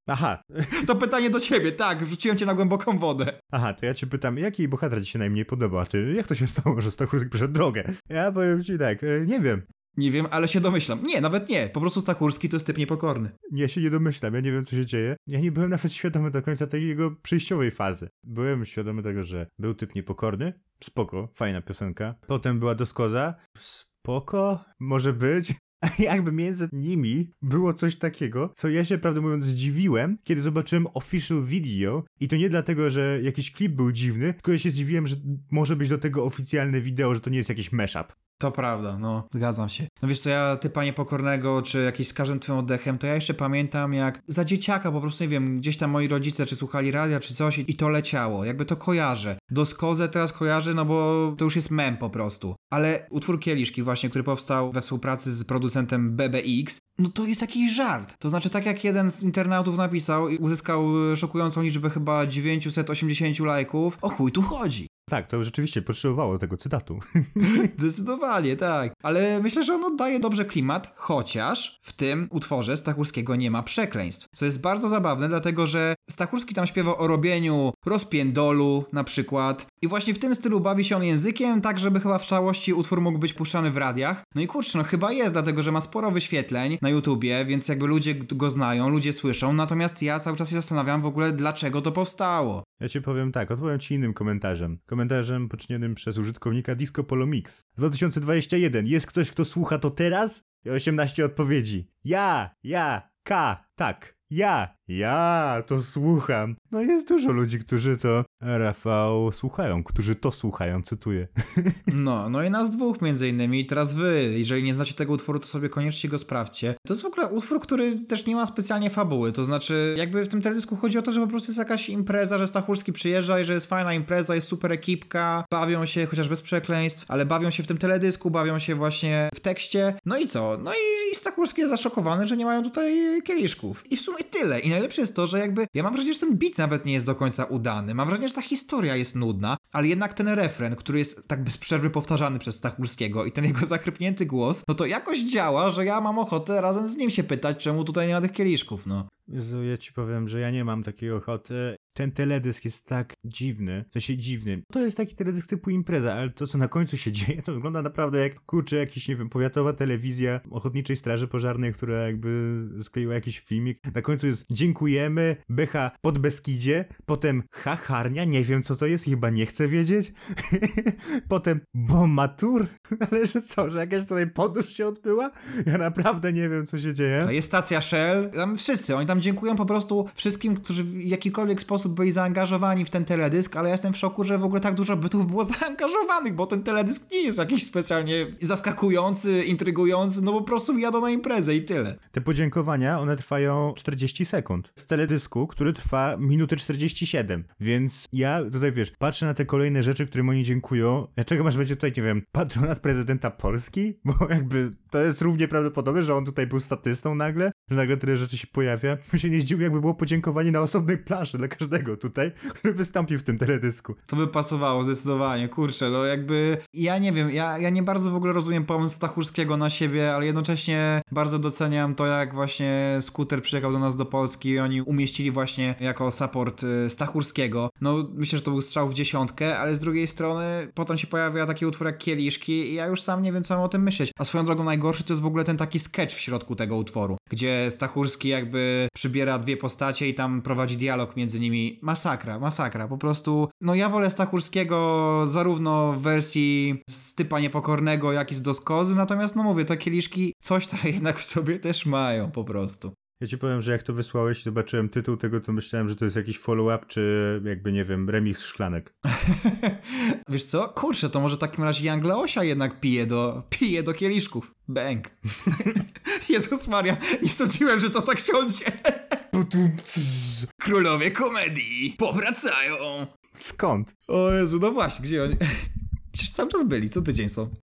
Aha. 0.08 0.42
To 0.88 0.96
pytanie 0.96 1.30
do 1.30 1.40
ciebie, 1.40 1.72
tak, 1.72 2.04
wrzuciłem 2.04 2.38
cię 2.38 2.46
na 2.46 2.54
głęboką 2.54 2.98
wodę. 2.98 3.40
Aha, 3.52 3.74
to 3.74 3.86
ja 3.86 3.94
cię 3.94 4.08
pytam, 4.08 4.38
jaki 4.38 4.68
bohater 4.68 5.04
ci 5.04 5.12
się 5.12 5.20
najmniej 5.20 5.46
podoba? 5.46 5.86
Ty, 5.86 6.14
jak 6.16 6.28
to 6.28 6.36
się 6.36 6.48
stało, 6.48 6.82
że 6.82 6.92
Stachurski 6.92 7.30
przeszedł 7.30 7.54
drogę? 7.54 7.84
Ja 8.10 8.32
powiem 8.32 8.64
ci 8.64 8.78
tak, 8.78 9.04
e, 9.04 9.26
nie 9.26 9.40
wiem. 9.40 9.62
Nie 9.98 10.12
wiem, 10.12 10.28
ale 10.32 10.48
się 10.48 10.62
domyślam. 10.62 11.04
Nie, 11.04 11.22
nawet 11.22 11.50
nie. 11.50 11.70
Po 11.70 11.80
prostu 11.80 12.02
Stachurski 12.02 12.50
to 12.50 12.56
jest 12.56 12.68
typ 12.68 12.78
niepokorny. 12.78 13.32
Ja 13.52 13.68
się 13.68 13.82
nie 13.82 13.90
domyślam, 13.90 14.34
ja 14.34 14.40
nie 14.40 14.52
wiem, 14.52 14.66
co 14.66 14.76
się 14.76 14.86
dzieje. 14.86 15.16
Ja 15.28 15.40
nie 15.40 15.52
byłem 15.52 15.70
nawet 15.70 15.94
świadomy 15.94 16.32
do 16.32 16.42
końca 16.42 16.68
tej 16.68 16.88
jego 16.88 17.12
przyjściowej 17.12 17.72
fazy. 17.72 18.10
Byłem 18.24 18.66
świadomy 18.66 19.04
tego, 19.04 19.24
że 19.24 19.48
był 19.60 19.74
typ 19.74 19.96
niepokorny. 19.96 20.54
Spoko, 20.84 21.30
fajna 21.34 21.62
piosenka. 21.62 22.16
Potem 22.28 22.60
była 22.60 22.76
doskoza. 22.76 23.36
Spoko, 23.58 24.64
może 24.80 25.14
być. 25.14 25.54
Jakby 26.00 26.32
między 26.32 26.70
nimi 26.72 27.32
było 27.42 27.74
coś 27.74 27.96
takiego, 27.96 28.52
co 28.56 28.70
ja 28.70 28.86
się 28.86 28.98
prawdę 28.98 29.22
mówiąc 29.22 29.46
zdziwiłem, 29.46 30.18
kiedy 30.24 30.42
zobaczyłem 30.42 30.88
official 30.94 31.44
video 31.44 32.04
i 32.20 32.28
to 32.28 32.36
nie 32.36 32.50
dlatego, 32.50 32.90
że 32.90 33.20
jakiś 33.24 33.52
klip 33.52 33.72
był 33.72 33.92
dziwny, 33.92 34.34
tylko 34.34 34.52
ja 34.52 34.58
się 34.58 34.72
zdziwiłem, 34.72 35.08
że 35.08 35.16
może 35.52 35.76
być 35.76 35.90
do 35.90 35.98
tego 35.98 36.26
oficjalne 36.26 36.82
wideo, 36.82 37.14
że 37.16 37.22
to 37.22 37.30
nie 37.30 37.38
jest 37.38 37.50
jakiś 37.50 37.72
mashup. 37.72 38.16
To 38.42 38.52
prawda, 38.52 38.98
no, 38.98 39.28
zgadzam 39.34 39.70
się. 39.70 39.88
No 40.02 40.08
wiesz 40.08 40.20
co, 40.22 40.30
ja 40.30 40.56
typa 40.56 40.84
niepokornego, 40.84 41.62
czy 41.62 41.84
jakiś 41.84 42.08
z 42.08 42.14
każdym 42.14 42.40
twym 42.40 42.58
oddechem, 42.58 42.98
to 42.98 43.08
ja 43.08 43.16
jeszcze 43.16 43.34
pamiętam 43.34 43.94
jak 43.94 44.22
za 44.28 44.46
dzieciaka 44.46 44.92
po 44.92 45.02
prostu, 45.02 45.24
nie 45.24 45.28
wiem, 45.28 45.58
gdzieś 45.58 45.78
tam 45.78 45.92
moi 45.92 46.08
rodzice, 46.08 46.46
czy 46.46 46.56
słuchali 46.56 46.92
radia, 46.92 47.20
czy 47.20 47.34
coś 47.36 47.60
i 47.60 47.76
to 47.76 47.90
leciało. 47.90 48.46
Jakby 48.46 48.66
to 48.66 48.76
kojarzę. 48.76 49.38
Doskozę 49.52 50.10
teraz 50.10 50.34
kojarzę, 50.34 50.74
no 50.74 50.86
bo 50.86 51.34
to 51.38 51.46
już 51.46 51.56
jest 51.56 51.72
mem 51.72 51.98
po 51.98 52.10
prostu. 52.10 52.56
Ale 52.72 53.08
utwór 53.10 53.40
Kieliszki 53.40 53.84
właśnie, 53.84 54.10
który 54.10 54.24
powstał 54.24 54.72
we 54.72 54.82
współpracy 54.82 55.36
z 55.36 55.44
producentem 55.44 56.16
BBX, 56.16 56.80
no 57.00 57.10
to 57.10 57.26
jest 57.26 57.42
jakiś 57.42 57.72
żart. 57.72 58.16
To 58.20 58.30
znaczy, 58.30 58.50
tak 58.50 58.66
jak 58.66 58.84
jeden 58.84 59.12
z 59.12 59.24
internautów 59.24 59.78
napisał 59.78 60.30
i 60.30 60.38
uzyskał 60.38 60.86
szokującą 61.16 61.62
liczbę 61.62 61.90
chyba 61.90 62.26
980 62.26 63.40
lajków, 63.40 63.98
o 64.02 64.10
chuj 64.10 64.32
tu 64.32 64.42
chodzi. 64.42 64.88
Tak, 65.10 65.28
to 65.28 65.44
rzeczywiście 65.44 65.82
potrzebowało 65.82 66.38
tego 66.38 66.58
cytatu. 66.58 67.00
Zdecydowanie, 67.78 68.56
tak. 68.56 68.94
Ale 69.04 69.40
myślę, 69.42 69.64
że 69.64 69.74
on 69.74 69.84
oddaje 69.84 70.20
dobrze 70.20 70.46
klimat, 70.46 70.94
chociaż 70.96 71.80
w 71.82 71.94
tym 71.94 72.28
utworze 72.32 72.78
Stachurskiego 72.78 73.36
nie 73.36 73.52
ma 73.52 73.64
przekleństw. 73.64 74.28
Co 74.36 74.46
jest 74.46 74.62
bardzo 74.62 74.90
zabawne, 74.90 75.28
dlatego 75.28 75.68
że 75.68 75.96
Stachurski 76.10 76.56
tam 76.56 76.68
śpiewa 76.68 76.98
o 76.98 77.08
robieniu 77.08 77.72
rozpiędolu 77.86 78.86
na 78.94 79.04
przykład. 79.04 79.68
I 79.82 79.88
właśnie 79.88 80.14
w 80.14 80.20
tym 80.20 80.36
stylu 80.36 80.60
bawi 80.60 80.84
się 80.84 80.96
on 80.96 81.04
językiem, 81.04 81.62
tak 81.62 81.80
żeby 81.80 82.00
chyba 82.00 82.18
w 82.18 82.26
całości 82.26 82.74
utwór 82.74 83.02
mógł 83.02 83.20
być 83.20 83.34
puszczany 83.34 83.72
w 83.72 83.78
radiach. 83.78 84.24
No 84.36 84.42
i 84.42 84.48
kurczę, 84.48 84.78
no 84.78 84.84
chyba 84.84 85.12
jest, 85.12 85.34
dlatego 85.34 85.64
że 85.64 85.72
ma 85.72 85.82
sporo 85.82 86.12
wyświetleń 86.12 86.78
na 86.82 86.90
YouTubie, 86.90 87.46
więc 87.46 87.68
jakby 87.68 87.88
ludzie 87.88 88.16
go 88.16 88.52
znają, 88.52 88.90
ludzie 88.90 89.14
słyszą. 89.14 89.54
Natomiast 89.54 90.02
ja 90.02 90.20
cały 90.20 90.38
czas 90.38 90.50
się 90.50 90.56
zastanawiam 90.56 91.02
w 91.02 91.06
ogóle, 91.06 91.32
dlaczego 91.32 91.82
to 91.82 91.92
powstało. 91.92 92.64
Ja 92.80 92.90
ci 92.90 93.02
powiem 93.02 93.32
tak, 93.32 93.52
odpowiem 93.52 93.80
ci 93.80 93.94
innym 93.96 94.14
komentarzem. 94.14 94.80
Komentarzem 95.00 95.50
poczynionym 95.50 95.96
przez 95.96 96.18
użytkownika 96.18 96.76
Disco 96.76 97.04
Polo 97.04 97.26
Mix. 97.26 97.64
2021. 97.78 98.88
Jest 98.88 99.08
ktoś, 99.08 99.32
kto 99.32 99.46
słucha 99.46 99.80
to 99.80 99.90
teraz? 99.90 100.44
I 100.66 100.70
18 100.70 101.26
odpowiedzi. 101.26 101.92
Ja, 102.04 102.56
ja, 102.64 103.10
K, 103.24 103.58
tak. 103.76 104.18
Ja, 104.30 104.78
ja 104.90 105.64
to 105.68 105.84
słucham. 105.84 106.56
No 106.72 106.82
jest 106.82 107.08
dużo 107.08 107.32
ludzi, 107.32 107.60
którzy 107.60 107.98
to 107.98 108.24
Rafał 108.42 109.32
słuchają, 109.32 109.84
którzy 109.84 110.16
to 110.16 110.32
słuchają, 110.32 110.82
cytuję. 110.82 111.28
No, 111.94 112.30
no 112.30 112.44
i 112.44 112.50
nas 112.50 112.70
dwóch 112.70 113.02
między 113.02 113.30
innymi. 113.30 113.60
I 113.60 113.66
teraz 113.66 113.96
wy, 113.96 114.34
jeżeli 114.38 114.64
nie 114.64 114.76
znacie 114.76 114.94
tego 114.94 115.14
utworu, 115.14 115.40
to 115.40 115.48
sobie 115.48 115.70
koniecznie 115.70 116.10
go 116.10 116.18
sprawdźcie. 116.18 116.76
To 116.88 116.94
jest 116.94 117.04
w 117.04 117.06
ogóle 117.06 117.28
utwór, 117.28 117.62
który 117.62 117.96
też 117.96 118.26
nie 118.26 118.36
ma 118.36 118.46
specjalnie 118.46 118.90
fabuły, 118.90 119.32
to 119.32 119.44
znaczy 119.44 119.96
jakby 119.98 120.26
w 120.26 120.28
tym 120.28 120.42
teledysku 120.42 120.76
chodzi 120.76 120.98
o 120.98 121.02
to, 121.02 121.12
że 121.12 121.22
po 121.22 121.28
prostu 121.28 121.52
jest 121.52 121.60
jakaś 121.60 121.90
impreza, 121.90 122.38
że 122.38 122.48
Stachurski 122.48 122.94
przyjeżdża 122.94 123.40
i 123.40 123.44
że 123.44 123.54
jest 123.54 123.66
fajna 123.66 123.94
impreza, 123.94 124.36
jest 124.36 124.48
super 124.48 124.72
ekipka, 124.72 125.44
bawią 125.52 125.86
się, 125.86 126.06
chociaż 126.06 126.30
bez 126.30 126.42
przekleństw, 126.42 127.06
ale 127.08 127.26
bawią 127.26 127.50
się 127.50 127.64
w 127.64 127.68
tym 127.68 127.78
teledysku, 127.78 128.32
bawią 128.32 128.60
się 128.60 128.76
właśnie 128.76 129.30
w 129.36 129.40
tekście. 129.40 129.94
No 130.06 130.18
i 130.18 130.28
co? 130.28 130.58
No 130.64 130.72
i, 130.72 131.16
Stachurski 131.16 131.62
jest 131.62 131.72
zaszokowany, 131.72 132.28
że 132.28 132.38
nie 132.38 132.46
mają 132.46 132.64
tutaj 132.64 133.22
kieliszków. 133.24 133.92
I 133.92 133.98
w 133.98 134.02
sumie 134.02 134.24
tyle. 134.24 134.60
I 134.60 134.70
najlepsze 134.80 135.02
jest 135.02 135.16
to, 135.16 135.28
że 135.28 135.40
jakby 135.40 135.68
ja 135.74 135.84
mam 135.84 135.94
wrażenie, 135.94 136.14
że 136.14 136.20
ten 136.20 136.38
beat 136.38 136.58
nawet 136.58 136.86
nie 136.86 136.94
jest 136.94 137.06
do 137.06 137.16
końca 137.16 137.44
udany. 137.44 137.96
Mam 137.96 138.08
wrażenie, 138.08 138.28
że 138.28 138.34
ta 138.34 138.42
historia 138.42 138.96
jest 138.96 139.16
nudna, 139.16 139.58
ale 139.72 139.88
jednak 139.88 140.14
ten 140.14 140.28
refren, 140.28 140.76
który 140.76 141.00
jest 141.00 141.28
tak 141.28 141.44
bez 141.44 141.58
przerwy 141.58 141.90
powtarzany 141.90 142.40
przez 142.40 142.56
Stachurskiego 142.56 143.26
i 143.26 143.32
ten 143.32 143.46
jego 143.46 143.66
zachrypnięty 143.76 144.26
głos, 144.26 144.64
no 144.68 144.74
to 144.74 144.86
jakoś 144.86 145.20
działa, 145.20 145.70
że 145.70 145.86
ja 145.86 146.02
mam 146.02 146.20
ochotę 146.20 146.62
razem 146.62 146.90
z 146.90 146.96
nim 146.96 147.10
się 147.10 147.24
pytać, 147.24 147.64
czemu 147.64 147.84
tutaj 147.84 148.08
nie 148.08 148.14
ma 148.14 148.22
tych 148.22 148.32
kieliszków, 148.32 148.88
no. 148.88 149.08
Jezu, 149.30 149.64
ja 149.64 149.78
ci 149.78 149.94
powiem, 149.94 150.28
że 150.28 150.40
ja 150.40 150.52
nie 150.52 150.66
mam 150.66 150.84
takiej 150.84 151.12
ochoty. 151.12 151.76
Ten 151.94 152.12
teledysk 152.12 152.66
jest 152.66 152.86
tak 152.86 153.14
dziwny, 153.26 153.86
w 153.90 153.94
sensie 153.94 154.18
dziwny. 154.18 154.64
To 154.72 154.80
jest 154.80 154.98
taki 154.98 155.16
teledysk 155.16 155.50
typu 155.50 155.70
impreza, 155.70 156.14
ale 156.14 156.30
to, 156.30 156.48
co 156.48 156.58
na 156.58 156.68
końcu 156.68 156.98
się 156.98 157.12
dzieje, 157.18 157.42
to 157.42 157.54
wygląda 157.54 157.82
naprawdę 157.82 158.20
jak, 158.20 158.40
kurczę, 158.46 158.76
jakiś, 158.76 159.08
nie 159.08 159.16
wiem, 159.16 159.30
powiatowa 159.30 159.74
telewizja 159.74 160.40
Ochotniczej 160.52 160.96
Straży 160.96 161.28
Pożarnej, 161.28 161.74
która 161.74 161.96
jakby 161.96 162.64
skleiła 162.84 163.14
jakiś 163.14 163.40
filmik. 163.40 163.80
Na 163.96 164.02
końcu 164.02 164.28
jest 164.28 164.46
dziękujemy, 164.50 165.36
Becha 165.50 165.92
pod 166.02 166.20
Beskidzie, 166.20 166.86
potem 167.06 167.44
Hacharnia, 167.52 168.24
nie 168.24 168.44
wiem 168.44 168.64
co 168.64 168.76
to 168.76 168.86
jest, 168.86 169.06
chyba 169.06 169.30
nie 169.30 169.46
chcę 169.46 169.68
wiedzieć. 169.68 170.14
potem 171.30 171.60
Bomatur, 171.74 172.68
ale 173.12 173.26
że 173.26 173.42
co, 173.42 173.70
że 173.70 173.78
jakaś 173.78 174.08
tutaj 174.08 174.30
podróż 174.30 174.70
się 174.70 174.88
odbyła? 174.88 175.32
Ja 175.66 175.78
naprawdę 175.78 176.34
nie 176.34 176.50
wiem, 176.50 176.66
co 176.66 176.80
się 176.80 176.94
dzieje. 176.94 177.22
To 177.26 177.32
jest 177.32 177.48
stacja 177.48 177.82
Shell, 177.82 178.32
tam 178.32 178.58
wszyscy, 178.58 178.96
oni 178.96 179.08
tam 179.08 179.19
dziękują 179.20 179.56
po 179.56 179.66
prostu 179.66 180.06
wszystkim, 180.16 180.56
którzy 180.56 180.84
w 180.84 181.02
jakikolwiek 181.02 181.62
sposób 181.62 181.94
byli 181.94 182.12
zaangażowani 182.12 182.86
w 182.86 182.90
ten 182.90 183.06
teledysk, 183.06 183.56
ale 183.56 183.70
ja 183.70 183.74
jestem 183.74 183.94
w 183.94 183.98
szoku, 183.98 184.24
że 184.24 184.38
w 184.38 184.44
ogóle 184.44 184.62
tak 184.62 184.76
dużo 184.76 184.98
bytów 184.98 185.28
było 185.28 185.44
zaangażowanych, 185.60 186.34
bo 186.34 186.48
ten 186.48 186.64
teledysk 186.64 187.12
nie 187.12 187.22
jest 187.22 187.38
jakiś 187.38 187.66
specjalnie 187.66 188.28
zaskakujący, 188.42 189.44
intrygujący, 189.44 190.22
no 190.22 190.32
po 190.32 190.42
prostu 190.42 190.78
jadą 190.78 191.02
na 191.02 191.10
imprezę 191.10 191.56
i 191.56 191.66
tyle. 191.66 191.96
Te 192.12 192.22
podziękowania, 192.22 193.00
one 193.00 193.16
trwają 193.16 193.74
40 193.76 194.26
sekund. 194.26 194.72
Z 194.76 194.86
teledysku, 194.86 195.48
który 195.48 195.74
trwa 195.74 196.18
minuty 196.18 196.56
47. 196.56 197.44
Więc 197.60 198.06
ja 198.14 198.42
tutaj, 198.52 198.72
wiesz, 198.72 198.92
patrzę 198.98 199.26
na 199.26 199.34
te 199.34 199.46
kolejne 199.46 199.84
rzeczy, 199.84 200.06
którym 200.06 200.30
oni 200.30 200.44
dziękują. 200.44 201.08
Dlaczego 201.16 201.44
masz 201.44 201.58
będzie 201.58 201.76
tutaj, 201.76 201.94
nie 201.98 202.04
wiem, 202.04 202.22
patronat 202.32 202.80
prezydenta 202.80 203.32
Polski? 203.32 203.94
Bo 204.06 204.14
jakby 204.30 204.72
to 204.90 205.00
jest 205.00 205.22
równie 205.22 205.48
prawdopodobne, 205.48 206.04
że 206.04 206.16
on 206.16 206.26
tutaj 206.26 206.48
był 206.48 206.60
statystą 206.60 207.16
nagle, 207.16 207.52
że 207.70 207.76
nagle 207.76 207.98
tyle 207.98 208.18
rzeczy 208.18 208.38
się 208.38 208.48
pojawia. 208.48 208.98
Bym 209.12 209.20
się 209.20 209.30
nie 209.30 209.42
zdziwił, 209.42 209.64
jakby 209.64 209.82
było 209.82 209.94
podziękowanie 209.94 210.52
na 210.52 210.60
osobnej 210.60 210.98
planszy 210.98 211.38
dla 211.38 211.48
każdego 211.48 211.98
tutaj, 211.98 212.32
który 212.56 212.74
wystąpił 212.74 213.20
w 213.20 213.24
tym 213.24 213.38
teledysku. 213.38 213.96
To 214.08 214.16
by 214.16 214.28
pasowało 214.28 214.84
zdecydowanie, 214.84 215.50
kurczę, 215.50 215.90
no 215.90 216.06
jakby 216.06 216.58
ja 216.74 216.98
nie 216.98 217.12
wiem, 217.12 217.32
ja, 217.32 217.58
ja 217.58 217.70
nie 217.70 217.84
bardzo 217.84 218.12
w 218.12 218.16
ogóle 218.16 218.34
rozumiem 218.34 218.66
pomysł 218.66 218.96
Stachurskiego 218.96 219.58
na 219.58 219.70
siebie, 219.70 220.16
ale 220.16 220.26
jednocześnie 220.26 221.02
bardzo 221.12 221.40
doceniam 221.40 221.96
to, 221.96 222.06
jak 222.06 222.34
właśnie 222.34 222.98
skuter 223.02 223.42
przyjechał 223.42 223.72
do 223.72 223.80
nas 223.80 223.96
do 223.96 224.06
Polski 224.06 224.50
i 224.50 224.60
oni 224.60 224.82
umieścili 224.82 225.32
właśnie 225.32 225.76
jako 225.80 226.12
support 226.12 226.64
y, 226.64 226.90
Stachurskiego. 226.90 227.70
No 227.82 228.08
myślę, 228.14 228.38
że 228.38 228.44
to 228.44 228.52
był 228.52 228.62
strzał 228.62 228.90
w 228.90 228.94
dziesiątkę, 228.94 229.60
ale 229.60 229.76
z 229.76 229.80
drugiej 229.80 230.08
strony 230.08 230.72
potem 230.74 230.98
się 230.98 231.08
pojawia 231.08 231.46
taki 231.46 231.66
utwór 231.66 231.88
jak 231.88 231.98
Kieliszki 231.98 232.54
i 232.54 232.74
ja 232.74 232.88
już 232.88 233.02
sam 233.02 233.24
nie 233.24 233.34
wiem, 233.34 233.44
co 233.44 233.54
mam 233.54 233.64
o 233.64 233.70
tym 233.70 233.84
myśleć. 233.84 234.12
A 234.18 234.26
swoją 234.26 234.46
drogą 234.46 234.64
najgorszy 234.64 235.04
to 235.04 235.14
jest 235.14 235.22
w 235.22 235.26
ogóle 235.26 235.44
ten 235.44 235.58
taki 235.58 235.80
sketch 235.80 236.16
w 236.16 236.20
środku 236.20 236.56
tego 236.56 236.78
utworu, 236.78 237.18
gdzie 237.30 237.72
Stachurski 237.72 238.28
jakby 238.28 238.88
przybiera 238.94 239.40
dwie 239.40 239.58
postacie 239.58 240.08
i 240.08 240.14
tam 240.14 240.42
prowadzi 240.42 240.78
dialog 240.78 241.16
między 241.16 241.40
nimi. 241.40 241.80
Masakra, 241.82 242.40
masakra, 242.40 242.88
po 242.88 242.98
prostu. 242.98 243.50
No 243.62 243.76
ja 243.76 243.90
wolę 243.90 244.10
Stachurskiego 244.10 245.28
zarówno 245.28 245.94
w 245.94 246.02
wersji 246.02 246.82
typa 247.16 247.40
niepokornego, 247.40 248.12
jak 248.12 248.32
i 248.32 248.36
z 248.36 248.42
doskozy, 248.42 248.96
natomiast 248.96 249.36
no 249.36 249.44
mówię, 249.44 249.66
te 249.66 249.78
kieliszki 249.78 250.34
coś 250.42 250.68
tam 250.68 250.80
jednak 250.94 251.20
w 251.20 251.24
sobie 251.24 251.60
też 251.60 251.86
mają 251.86 252.32
po 252.32 252.44
prostu. 252.44 252.92
Ja 253.22 253.28
ci 253.28 253.38
powiem, 253.38 253.62
że 253.62 253.72
jak 253.72 253.84
to 253.84 253.94
wysłałeś 253.94 254.40
i 254.40 254.44
zobaczyłem 254.44 254.90
tytuł 254.90 255.18
tego, 255.18 255.42
to 255.42 255.52
myślałem, 255.54 255.90
że 255.90 255.96
to 255.96 256.06
jest 256.06 256.18
jakiś 256.18 256.40
follow-up, 256.40 256.86
czy 256.88 257.42
jakby, 257.46 257.72
nie 257.72 257.86
wiem, 257.86 258.10
remix 258.10 258.42
szklanek. 258.42 258.94
Wiesz 260.30 260.46
co? 260.46 260.70
Kurczę, 260.70 261.10
to 261.10 261.20
może 261.20 261.36
w 261.36 261.40
takim 261.40 261.64
razie 261.64 261.86
Jan 261.86 262.02
Leosia 262.02 262.44
jednak 262.44 262.80
pije 262.80 263.06
do, 263.06 263.44
pije 263.50 263.84
do 263.84 263.94
kieliszków. 263.94 264.56
Bang. 264.68 265.10
Jezus 266.30 266.68
Maria, 266.68 266.98
nie 267.24 267.30
sądziłem, 267.30 267.80
że 267.80 267.90
to 267.90 268.02
tak 268.02 268.20
siądzie. 268.20 268.66
Królowie 270.62 271.12
komedii 271.12 271.96
powracają. 271.98 272.76
Skąd? 273.34 273.96
O 274.08 274.32
Jezu, 274.32 274.60
no 274.62 274.72
właśnie, 274.72 275.06
gdzie 275.06 275.24
oni... 275.24 275.36
Przecież 276.20 276.36
cały 276.36 276.50
czas 276.50 276.68
byli, 276.68 276.90
co 276.90 277.02
tydzień 277.02 277.30
są. 277.30 277.50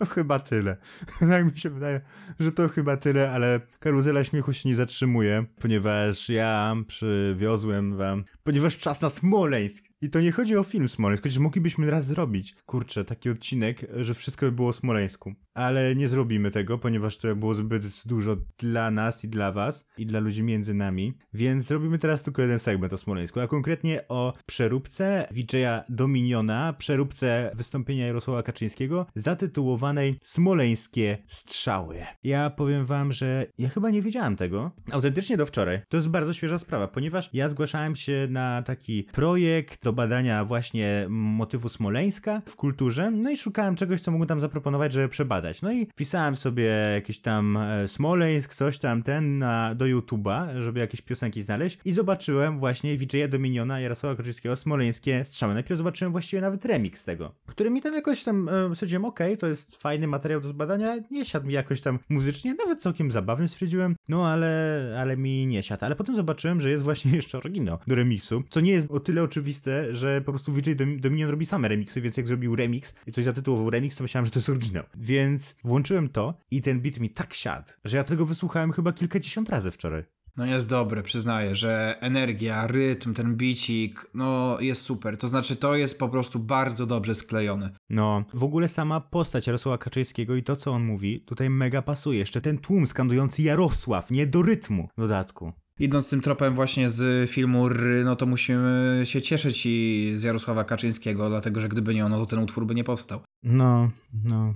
No 0.00 0.06
chyba 0.06 0.38
tyle. 0.38 0.76
Tak 1.30 1.44
mi 1.52 1.58
się 1.58 1.70
wydaje, 1.70 2.00
że 2.40 2.50
to 2.50 2.68
chyba 2.68 2.96
tyle, 2.96 3.32
ale 3.32 3.60
karuzela 3.78 4.24
śmiechu 4.24 4.52
się 4.52 4.68
nie 4.68 4.76
zatrzymuje, 4.76 5.44
ponieważ 5.60 6.28
ja 6.28 6.76
przywiozłem 6.86 7.96
wam, 7.96 8.24
ponieważ 8.44 8.78
czas 8.78 9.00
na 9.00 9.10
Smoleńsk. 9.10 9.84
I 10.00 10.10
to 10.10 10.20
nie 10.20 10.32
chodzi 10.32 10.56
o 10.56 10.62
film 10.62 10.88
Smoleńsk, 10.88 11.22
chociaż 11.22 11.38
moglibyśmy 11.38 11.90
raz 11.90 12.06
zrobić, 12.06 12.54
kurczę, 12.66 13.04
taki 13.04 13.30
odcinek, 13.30 13.86
że 13.96 14.14
wszystko 14.14 14.46
by 14.46 14.52
było 14.52 14.68
o 14.68 14.72
Smoleńsku. 14.72 15.34
Ale 15.56 15.94
nie 15.94 16.08
zrobimy 16.08 16.50
tego, 16.50 16.78
ponieważ 16.78 17.16
to 17.16 17.36
było 17.36 17.54
zbyt 17.54 17.84
dużo 18.06 18.36
dla 18.58 18.90
nas 18.90 19.24
i 19.24 19.28
dla 19.28 19.52
was, 19.52 19.86
i 19.98 20.06
dla 20.06 20.20
ludzi 20.20 20.42
między 20.42 20.74
nami. 20.74 21.14
Więc 21.34 21.64
zrobimy 21.64 21.98
teraz 21.98 22.22
tylko 22.22 22.42
jeden 22.42 22.58
segment 22.58 22.92
o 22.92 22.96
Smoleńsku, 22.96 23.40
a 23.40 23.46
konkretnie 23.46 24.08
o 24.08 24.32
przeróbce 24.46 25.28
VJ'a 25.32 25.82
Dominiona, 25.88 26.72
przeróbce 26.72 27.50
wystąpienia 27.54 28.06
Jarosława 28.06 28.42
Kaczyńskiego, 28.42 29.06
zatytułowanej 29.14 30.16
Smoleńskie 30.22 31.16
Strzały. 31.26 31.96
Ja 32.24 32.50
powiem 32.50 32.84
wam, 32.84 33.12
że 33.12 33.46
ja 33.58 33.68
chyba 33.68 33.90
nie 33.90 34.02
wiedziałem 34.02 34.36
tego. 34.36 34.70
Autentycznie 34.92 35.36
do 35.36 35.46
wczoraj. 35.46 35.80
To 35.88 35.96
jest 35.96 36.08
bardzo 36.08 36.32
świeża 36.32 36.58
sprawa, 36.58 36.88
ponieważ 36.88 37.30
ja 37.32 37.48
zgłaszałem 37.48 37.96
się 37.96 38.26
na 38.30 38.62
taki 38.62 39.04
projekt 39.04 39.84
do 39.84 39.92
badania 39.92 40.44
właśnie 40.44 41.06
motywu 41.08 41.68
Smoleńska 41.68 42.42
w 42.46 42.56
kulturze, 42.56 43.10
no 43.10 43.30
i 43.30 43.36
szukałem 43.36 43.76
czegoś, 43.76 44.00
co 44.00 44.10
mógłbym 44.10 44.28
tam 44.28 44.40
zaproponować, 44.40 44.92
żeby 44.92 45.08
przebadać. 45.08 45.45
No 45.62 45.72
i 45.72 45.86
pisałem 45.86 46.36
sobie 46.36 46.64
jakiś 46.94 47.18
tam 47.18 47.56
e, 47.56 47.88
Smoleńsk, 47.88 48.54
coś 48.54 48.78
tam 48.78 49.02
ten 49.02 49.38
na, 49.38 49.74
do 49.74 49.84
YouTube'a, 49.84 50.60
żeby 50.60 50.80
jakieś 50.80 51.00
piosenki 51.00 51.42
znaleźć 51.42 51.78
i 51.84 51.92
zobaczyłem 51.92 52.58
właśnie 52.58 52.98
VJ'a 52.98 53.28
Dominiona 53.28 53.80
Jarosława 53.80 54.16
Kaczyńskiego 54.16 54.56
Smoleńskie 54.56 55.24
Strzały. 55.24 55.54
Najpierw 55.54 55.78
zobaczyłem 55.78 56.12
właściwie 56.12 56.42
nawet 56.42 56.64
remix 56.64 57.04
tego, 57.04 57.34
który 57.46 57.70
mi 57.70 57.82
tam 57.82 57.94
jakoś 57.94 58.22
tam 58.24 58.48
e, 58.48 58.74
stwierdziłem, 58.74 59.04
okej, 59.04 59.36
to 59.36 59.46
jest 59.46 59.76
fajny 59.76 60.06
materiał 60.06 60.40
do 60.40 60.48
zbadania, 60.48 60.96
nie 61.10 61.24
siadł 61.24 61.46
mi 61.46 61.54
jakoś 61.54 61.80
tam 61.80 61.98
muzycznie, 62.08 62.54
nawet 62.54 62.80
całkiem 62.82 63.12
zabawny 63.12 63.48
stwierdziłem, 63.48 63.96
no 64.08 64.28
ale, 64.28 64.96
ale 65.00 65.16
mi 65.16 65.46
nie 65.46 65.62
siadł. 65.62 65.84
Ale 65.84 65.96
potem 65.96 66.14
zobaczyłem, 66.14 66.60
że 66.60 66.70
jest 66.70 66.84
właśnie 66.84 67.12
jeszcze 67.16 67.38
oryginał 67.38 67.78
do 67.86 67.94
remiksu, 67.94 68.42
co 68.50 68.60
nie 68.60 68.72
jest 68.72 68.90
o 68.90 69.00
tyle 69.00 69.22
oczywiste, 69.22 69.94
że 69.94 70.20
po 70.20 70.32
prostu 70.32 70.52
VJ 70.52 70.70
Dominion 70.98 71.30
robi 71.30 71.46
same 71.46 71.68
remiksy, 71.68 72.00
więc 72.00 72.16
jak 72.16 72.28
zrobił 72.28 72.56
remix 72.56 72.94
i 73.06 73.12
coś 73.12 73.24
zatytułował 73.24 73.70
remix, 73.70 73.96
to 73.96 74.04
myślałem, 74.04 74.24
że 74.24 74.30
to 74.30 74.38
jest 74.38 74.48
oryginał. 74.48 74.84
Więc 74.94 75.35
włączyłem 75.64 76.08
to 76.08 76.34
i 76.50 76.62
ten 76.62 76.80
beat 76.80 76.98
mi 76.98 77.10
tak 77.10 77.34
siadł, 77.34 77.72
że 77.84 77.96
ja 77.96 78.04
tego 78.04 78.26
wysłuchałem 78.26 78.72
chyba 78.72 78.92
kilkadziesiąt 78.92 79.48
razy 79.48 79.70
wczoraj. 79.70 80.04
No 80.36 80.46
jest 80.46 80.68
dobre, 80.68 81.02
przyznaję, 81.02 81.56
że 81.56 81.94
energia, 82.00 82.66
rytm, 82.66 83.14
ten 83.14 83.36
bicik, 83.36 84.10
no 84.14 84.56
jest 84.60 84.82
super. 84.82 85.18
To 85.18 85.28
znaczy 85.28 85.56
to 85.56 85.76
jest 85.76 85.98
po 85.98 86.08
prostu 86.08 86.38
bardzo 86.38 86.86
dobrze 86.86 87.14
sklejone. 87.14 87.70
No, 87.90 88.24
w 88.34 88.44
ogóle 88.44 88.68
sama 88.68 89.00
postać 89.00 89.46
Jarosława 89.46 89.78
Kaczyńskiego 89.78 90.34
i 90.34 90.42
to, 90.42 90.56
co 90.56 90.72
on 90.72 90.84
mówi, 90.84 91.20
tutaj 91.20 91.50
mega 91.50 91.82
pasuje. 91.82 92.18
Jeszcze 92.18 92.40
ten 92.40 92.58
tłum 92.58 92.86
skandujący 92.86 93.42
Jarosław, 93.42 94.10
nie 94.10 94.26
do 94.26 94.42
rytmu 94.42 94.88
w 94.96 95.00
dodatku. 95.00 95.52
Idąc 95.78 96.10
tym 96.10 96.20
tropem 96.20 96.54
właśnie 96.54 96.90
z 96.90 97.30
filmu 97.30 97.68
Ry, 97.68 98.04
no 98.04 98.16
to 98.16 98.26
musimy 98.26 99.00
się 99.04 99.22
cieszyć 99.22 99.66
i 99.66 100.10
z 100.14 100.22
Jarosława 100.22 100.64
Kaczyńskiego, 100.64 101.28
dlatego 101.28 101.60
że 101.60 101.68
gdyby 101.68 101.94
nie 101.94 102.06
ono, 102.06 102.18
to 102.18 102.26
ten 102.26 102.38
utwór 102.38 102.66
by 102.66 102.74
nie 102.74 102.84
powstał. 102.84 103.20
No, 103.42 103.90
no. 104.24 104.54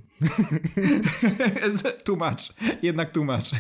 tłumacz, 2.04 2.52
jednak 2.82 3.10
tłumacz. 3.10 3.50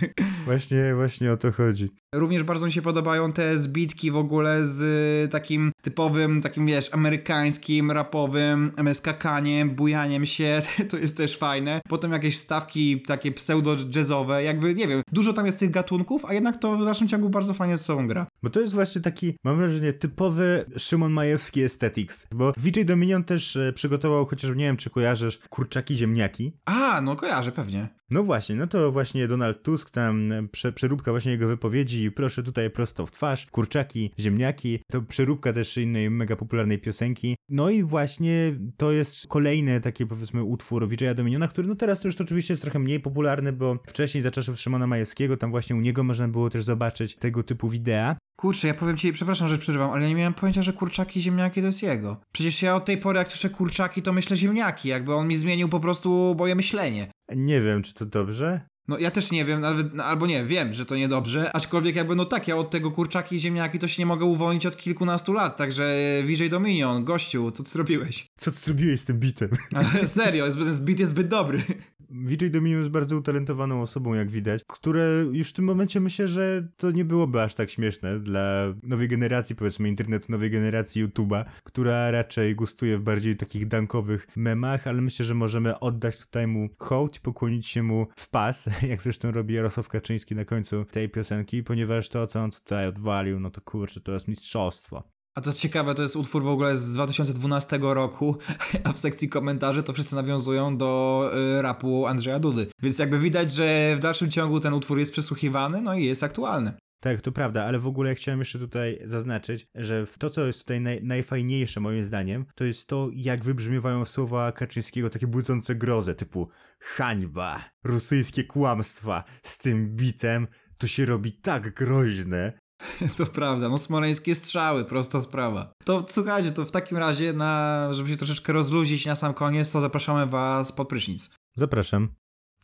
Właśnie, 0.44 0.94
właśnie 0.94 1.32
o 1.32 1.36
to 1.36 1.52
chodzi. 1.52 1.88
Również 2.14 2.42
bardzo 2.42 2.66
mi 2.66 2.72
się 2.72 2.82
podobają 2.82 3.32
te 3.32 3.58
zbitki 3.58 4.10
w 4.10 4.16
ogóle 4.16 4.66
z 4.66 5.32
takim 5.32 5.72
typowym, 5.82 6.40
takim 6.40 6.66
wiesz, 6.66 6.94
amerykańskim, 6.94 7.90
rapowym 7.90 8.72
skakaniem, 8.94 9.70
bujaniem 9.70 10.26
się, 10.26 10.62
to 10.90 10.98
jest 10.98 11.16
też 11.16 11.36
fajne. 11.36 11.80
Potem 11.88 12.12
jakieś 12.12 12.38
stawki 12.38 13.02
takie 13.02 13.32
pseudo-jazzowe, 13.32 14.42
jakby, 14.42 14.74
nie 14.74 14.88
wiem, 14.88 15.02
dużo 15.12 15.32
tam 15.32 15.46
jest 15.46 15.58
tych 15.58 15.70
gatunków, 15.70 16.24
a 16.24 16.34
jednak 16.34 16.56
to 16.56 16.76
w 16.76 16.84
dalszym 16.84 17.08
ciągu 17.08 17.28
bardzo 17.28 17.54
fajnie 17.54 17.76
z 17.76 17.84
sobą 17.84 18.06
gra. 18.06 18.26
Bo 18.42 18.50
to 18.50 18.60
jest 18.60 18.74
właśnie 18.74 19.00
taki, 19.00 19.34
mam 19.44 19.56
wrażenie, 19.56 19.92
typowy 19.92 20.64
Szymon 20.76 21.12
Majewski 21.12 21.62
aesthetics, 21.62 22.26
bo 22.34 22.52
VJ 22.56 22.84
Dominion 22.84 23.24
też 23.24 23.56
e, 23.56 23.72
przygotował, 23.72 24.26
chociaż 24.26 24.50
nie 24.50 24.64
wiem, 24.64 24.76
czy 24.76 24.90
kojarzysz, 24.90 25.38
kurczaki 25.38 25.96
ziemniaki. 25.96 26.52
A, 26.64 27.00
no 27.00 27.16
kojarzę 27.16 27.52
pewnie. 27.52 27.88
No 28.10 28.22
właśnie, 28.22 28.56
no 28.56 28.66
to 28.66 28.92
właśnie 28.92 29.28
Donald 29.28 29.62
Tusk, 29.62 29.90
tam 29.90 30.30
prze, 30.52 30.72
przeróbka 30.72 31.10
właśnie 31.10 31.32
jego 31.32 31.48
wypowiedzi, 31.48 31.99
proszę 32.10 32.42
tutaj 32.42 32.70
prosto 32.70 33.06
w 33.06 33.10
twarz, 33.10 33.46
kurczaki, 33.46 34.10
ziemniaki, 34.18 34.78
to 34.90 35.02
przeróbka 35.02 35.52
też 35.52 35.76
innej 35.76 36.10
mega 36.10 36.36
popularnej 36.36 36.78
piosenki. 36.78 37.36
No 37.48 37.70
i 37.70 37.82
właśnie 37.82 38.54
to 38.76 38.92
jest 38.92 39.26
kolejny 39.26 39.80
taki 39.80 40.06
powiedzmy 40.06 40.44
utwór 40.44 40.88
Vijaya 40.88 41.14
Dominiona, 41.14 41.48
który 41.48 41.68
no 41.68 41.74
teraz 41.74 42.00
to 42.00 42.08
już 42.08 42.16
to 42.16 42.24
oczywiście 42.24 42.52
jest 42.52 42.62
trochę 42.62 42.78
mniej 42.78 43.00
popularny, 43.00 43.52
bo 43.52 43.78
wcześniej 43.86 44.22
za 44.22 44.30
czasów 44.30 44.60
Szymona 44.60 44.86
Majewskiego, 44.86 45.36
tam 45.36 45.50
właśnie 45.50 45.76
u 45.76 45.80
niego 45.80 46.04
można 46.04 46.28
było 46.28 46.50
też 46.50 46.64
zobaczyć 46.64 47.16
tego 47.16 47.42
typu 47.42 47.68
wideo. 47.68 48.14
Kurczę, 48.36 48.68
ja 48.68 48.74
powiem 48.74 48.96
ci, 48.96 49.12
przepraszam, 49.12 49.48
że 49.48 49.58
przerywam, 49.58 49.90
ale 49.90 50.02
ja 50.02 50.08
nie 50.08 50.14
miałem 50.14 50.34
pojęcia, 50.34 50.62
że 50.62 50.72
kurczaki 50.72 51.20
i 51.20 51.22
ziemniaki 51.22 51.60
to 51.60 51.66
jest 51.66 51.82
jego. 51.82 52.20
Przecież 52.32 52.62
ja 52.62 52.74
od 52.74 52.84
tej 52.84 52.98
pory, 52.98 53.18
jak 53.18 53.28
słyszę 53.28 53.50
kurczaki, 53.50 54.02
to 54.02 54.12
myślę 54.12 54.36
ziemniaki, 54.36 54.88
jakby 54.88 55.14
on 55.14 55.28
mi 55.28 55.36
zmienił 55.36 55.68
po 55.68 55.80
prostu 55.80 56.36
moje 56.38 56.54
myślenie. 56.54 57.10
Nie 57.36 57.60
wiem, 57.60 57.82
czy 57.82 57.94
to 57.94 58.06
dobrze. 58.06 58.60
No 58.90 58.98
ja 58.98 59.10
też 59.10 59.30
nie 59.30 59.44
wiem, 59.44 59.60
nawet, 59.60 59.94
no, 59.94 60.04
albo 60.04 60.26
nie, 60.26 60.44
wiem, 60.44 60.74
że 60.74 60.86
to 60.86 60.96
niedobrze, 60.96 61.56
aczkolwiek 61.56 61.96
jakby 61.96 62.16
no 62.16 62.24
tak, 62.24 62.48
ja 62.48 62.56
od 62.56 62.70
tego 62.70 62.90
kurczaki 62.90 63.36
i 63.36 63.40
ziemniaki 63.40 63.78
to 63.78 63.88
się 63.88 64.02
nie 64.02 64.06
mogę 64.06 64.24
uwolnić 64.24 64.66
od 64.66 64.76
kilkunastu 64.76 65.32
lat, 65.32 65.56
także 65.56 65.94
VJ 66.24 66.48
Dominion, 66.48 67.04
gościu, 67.04 67.50
co 67.50 67.62
ty 67.62 67.70
zrobiłeś? 67.70 68.26
Co 68.36 68.50
ty 68.50 68.58
zrobiłeś 68.58 69.00
z 69.00 69.04
tym 69.04 69.18
bitem? 69.18 69.50
Ale 69.74 70.08
serio, 70.08 70.46
ten 70.50 70.84
beat 70.84 70.98
jest 71.00 71.10
zbyt 71.10 71.28
dobry. 71.28 71.62
VJ 72.10 72.50
Dominion 72.50 72.80
jest 72.80 72.90
bardzo 72.90 73.16
utalentowaną 73.16 73.82
osobą, 73.82 74.14
jak 74.14 74.30
widać, 74.30 74.62
które 74.66 75.24
już 75.32 75.50
w 75.50 75.52
tym 75.52 75.64
momencie 75.64 76.00
myślę, 76.00 76.28
że 76.28 76.68
to 76.76 76.90
nie 76.90 77.04
byłoby 77.04 77.42
aż 77.42 77.54
tak 77.54 77.70
śmieszne 77.70 78.20
dla 78.20 78.74
nowej 78.82 79.08
generacji, 79.08 79.56
powiedzmy 79.56 79.88
internetu, 79.88 80.26
nowej 80.28 80.50
generacji 80.50 81.06
YouTube'a, 81.06 81.44
która 81.64 82.10
raczej 82.10 82.54
gustuje 82.54 82.98
w 82.98 83.02
bardziej 83.02 83.36
takich 83.36 83.66
dankowych 83.68 84.26
memach, 84.36 84.86
ale 84.86 85.02
myślę, 85.02 85.24
że 85.24 85.34
możemy 85.34 85.80
oddać 85.80 86.18
tutaj 86.18 86.46
mu 86.46 86.68
hołd 86.78 87.16
i 87.16 87.20
pokłonić 87.20 87.66
się 87.66 87.82
mu 87.82 88.06
w 88.16 88.30
pas, 88.30 88.68
jak 88.90 89.02
zresztą 89.02 89.32
robi 89.32 89.54
Jarosław 89.54 89.88
Kaczyński 89.88 90.34
na 90.34 90.44
końcu 90.44 90.84
tej 90.84 91.08
piosenki, 91.08 91.62
ponieważ 91.62 92.08
to, 92.08 92.26
co 92.26 92.40
on 92.40 92.50
tutaj 92.50 92.86
odwalił, 92.86 93.40
no 93.40 93.50
to 93.50 93.60
kurczę, 93.60 94.00
to 94.00 94.12
jest 94.12 94.28
mistrzostwo. 94.28 95.19
A 95.34 95.40
to 95.40 95.52
ciekawe, 95.52 95.94
to 95.94 96.02
jest 96.02 96.16
utwór 96.16 96.42
w 96.42 96.48
ogóle 96.48 96.76
z 96.76 96.92
2012 96.92 97.78
roku, 97.82 98.36
a 98.84 98.92
w 98.92 98.98
sekcji 98.98 99.28
komentarzy 99.28 99.82
to 99.82 99.92
wszyscy 99.92 100.14
nawiązują 100.14 100.76
do 100.76 101.30
y, 101.58 101.62
rapu 101.62 102.06
Andrzeja 102.06 102.38
Dudy. 102.38 102.66
Więc 102.82 102.98
jakby 102.98 103.18
widać, 103.18 103.52
że 103.52 103.94
w 103.96 104.00
dalszym 104.00 104.30
ciągu 104.30 104.60
ten 104.60 104.74
utwór 104.74 104.98
jest 104.98 105.12
przesłuchiwany, 105.12 105.82
no 105.82 105.94
i 105.94 106.04
jest 106.04 106.22
aktualny. 106.22 106.72
Tak, 107.00 107.20
to 107.20 107.32
prawda, 107.32 107.64
ale 107.64 107.78
w 107.78 107.86
ogóle 107.86 108.14
chciałem 108.14 108.38
jeszcze 108.38 108.58
tutaj 108.58 109.00
zaznaczyć, 109.04 109.66
że 109.74 110.06
to, 110.18 110.30
co 110.30 110.46
jest 110.46 110.58
tutaj 110.58 110.80
naj, 110.80 111.04
najfajniejsze 111.04 111.80
moim 111.80 112.04
zdaniem, 112.04 112.46
to 112.54 112.64
jest 112.64 112.88
to, 112.88 113.08
jak 113.12 113.44
wybrzmiewają 113.44 114.04
słowa 114.04 114.52
Kaczyńskiego, 114.52 115.10
takie 115.10 115.26
budzące 115.26 115.74
grozę, 115.74 116.14
typu 116.14 116.48
hańba, 116.80 117.64
rosyjskie 117.84 118.44
kłamstwa, 118.44 119.24
z 119.42 119.58
tym 119.58 119.96
bitem 119.96 120.46
to 120.78 120.86
się 120.86 121.04
robi 121.04 121.32
tak 121.32 121.74
groźne, 121.74 122.52
To 123.16 123.26
prawda, 123.26 123.68
no 123.68 123.78
smoleńskie 123.78 124.34
strzały, 124.34 124.84
prosta 124.84 125.20
sprawa. 125.20 125.72
To 125.84 126.04
słuchajcie, 126.08 126.52
to 126.52 126.64
w 126.64 126.70
takim 126.70 126.98
razie, 126.98 127.32
na, 127.32 127.88
żeby 127.90 128.10
się 128.10 128.16
troszeczkę 128.16 128.52
rozluźnić 128.52 129.06
na 129.06 129.16
sam 129.16 129.34
koniec, 129.34 129.72
to 129.72 129.80
zapraszamy 129.80 130.26
was 130.26 130.72
pod 130.72 130.88
prysznic. 130.88 131.30
Zapraszam. 131.56 132.08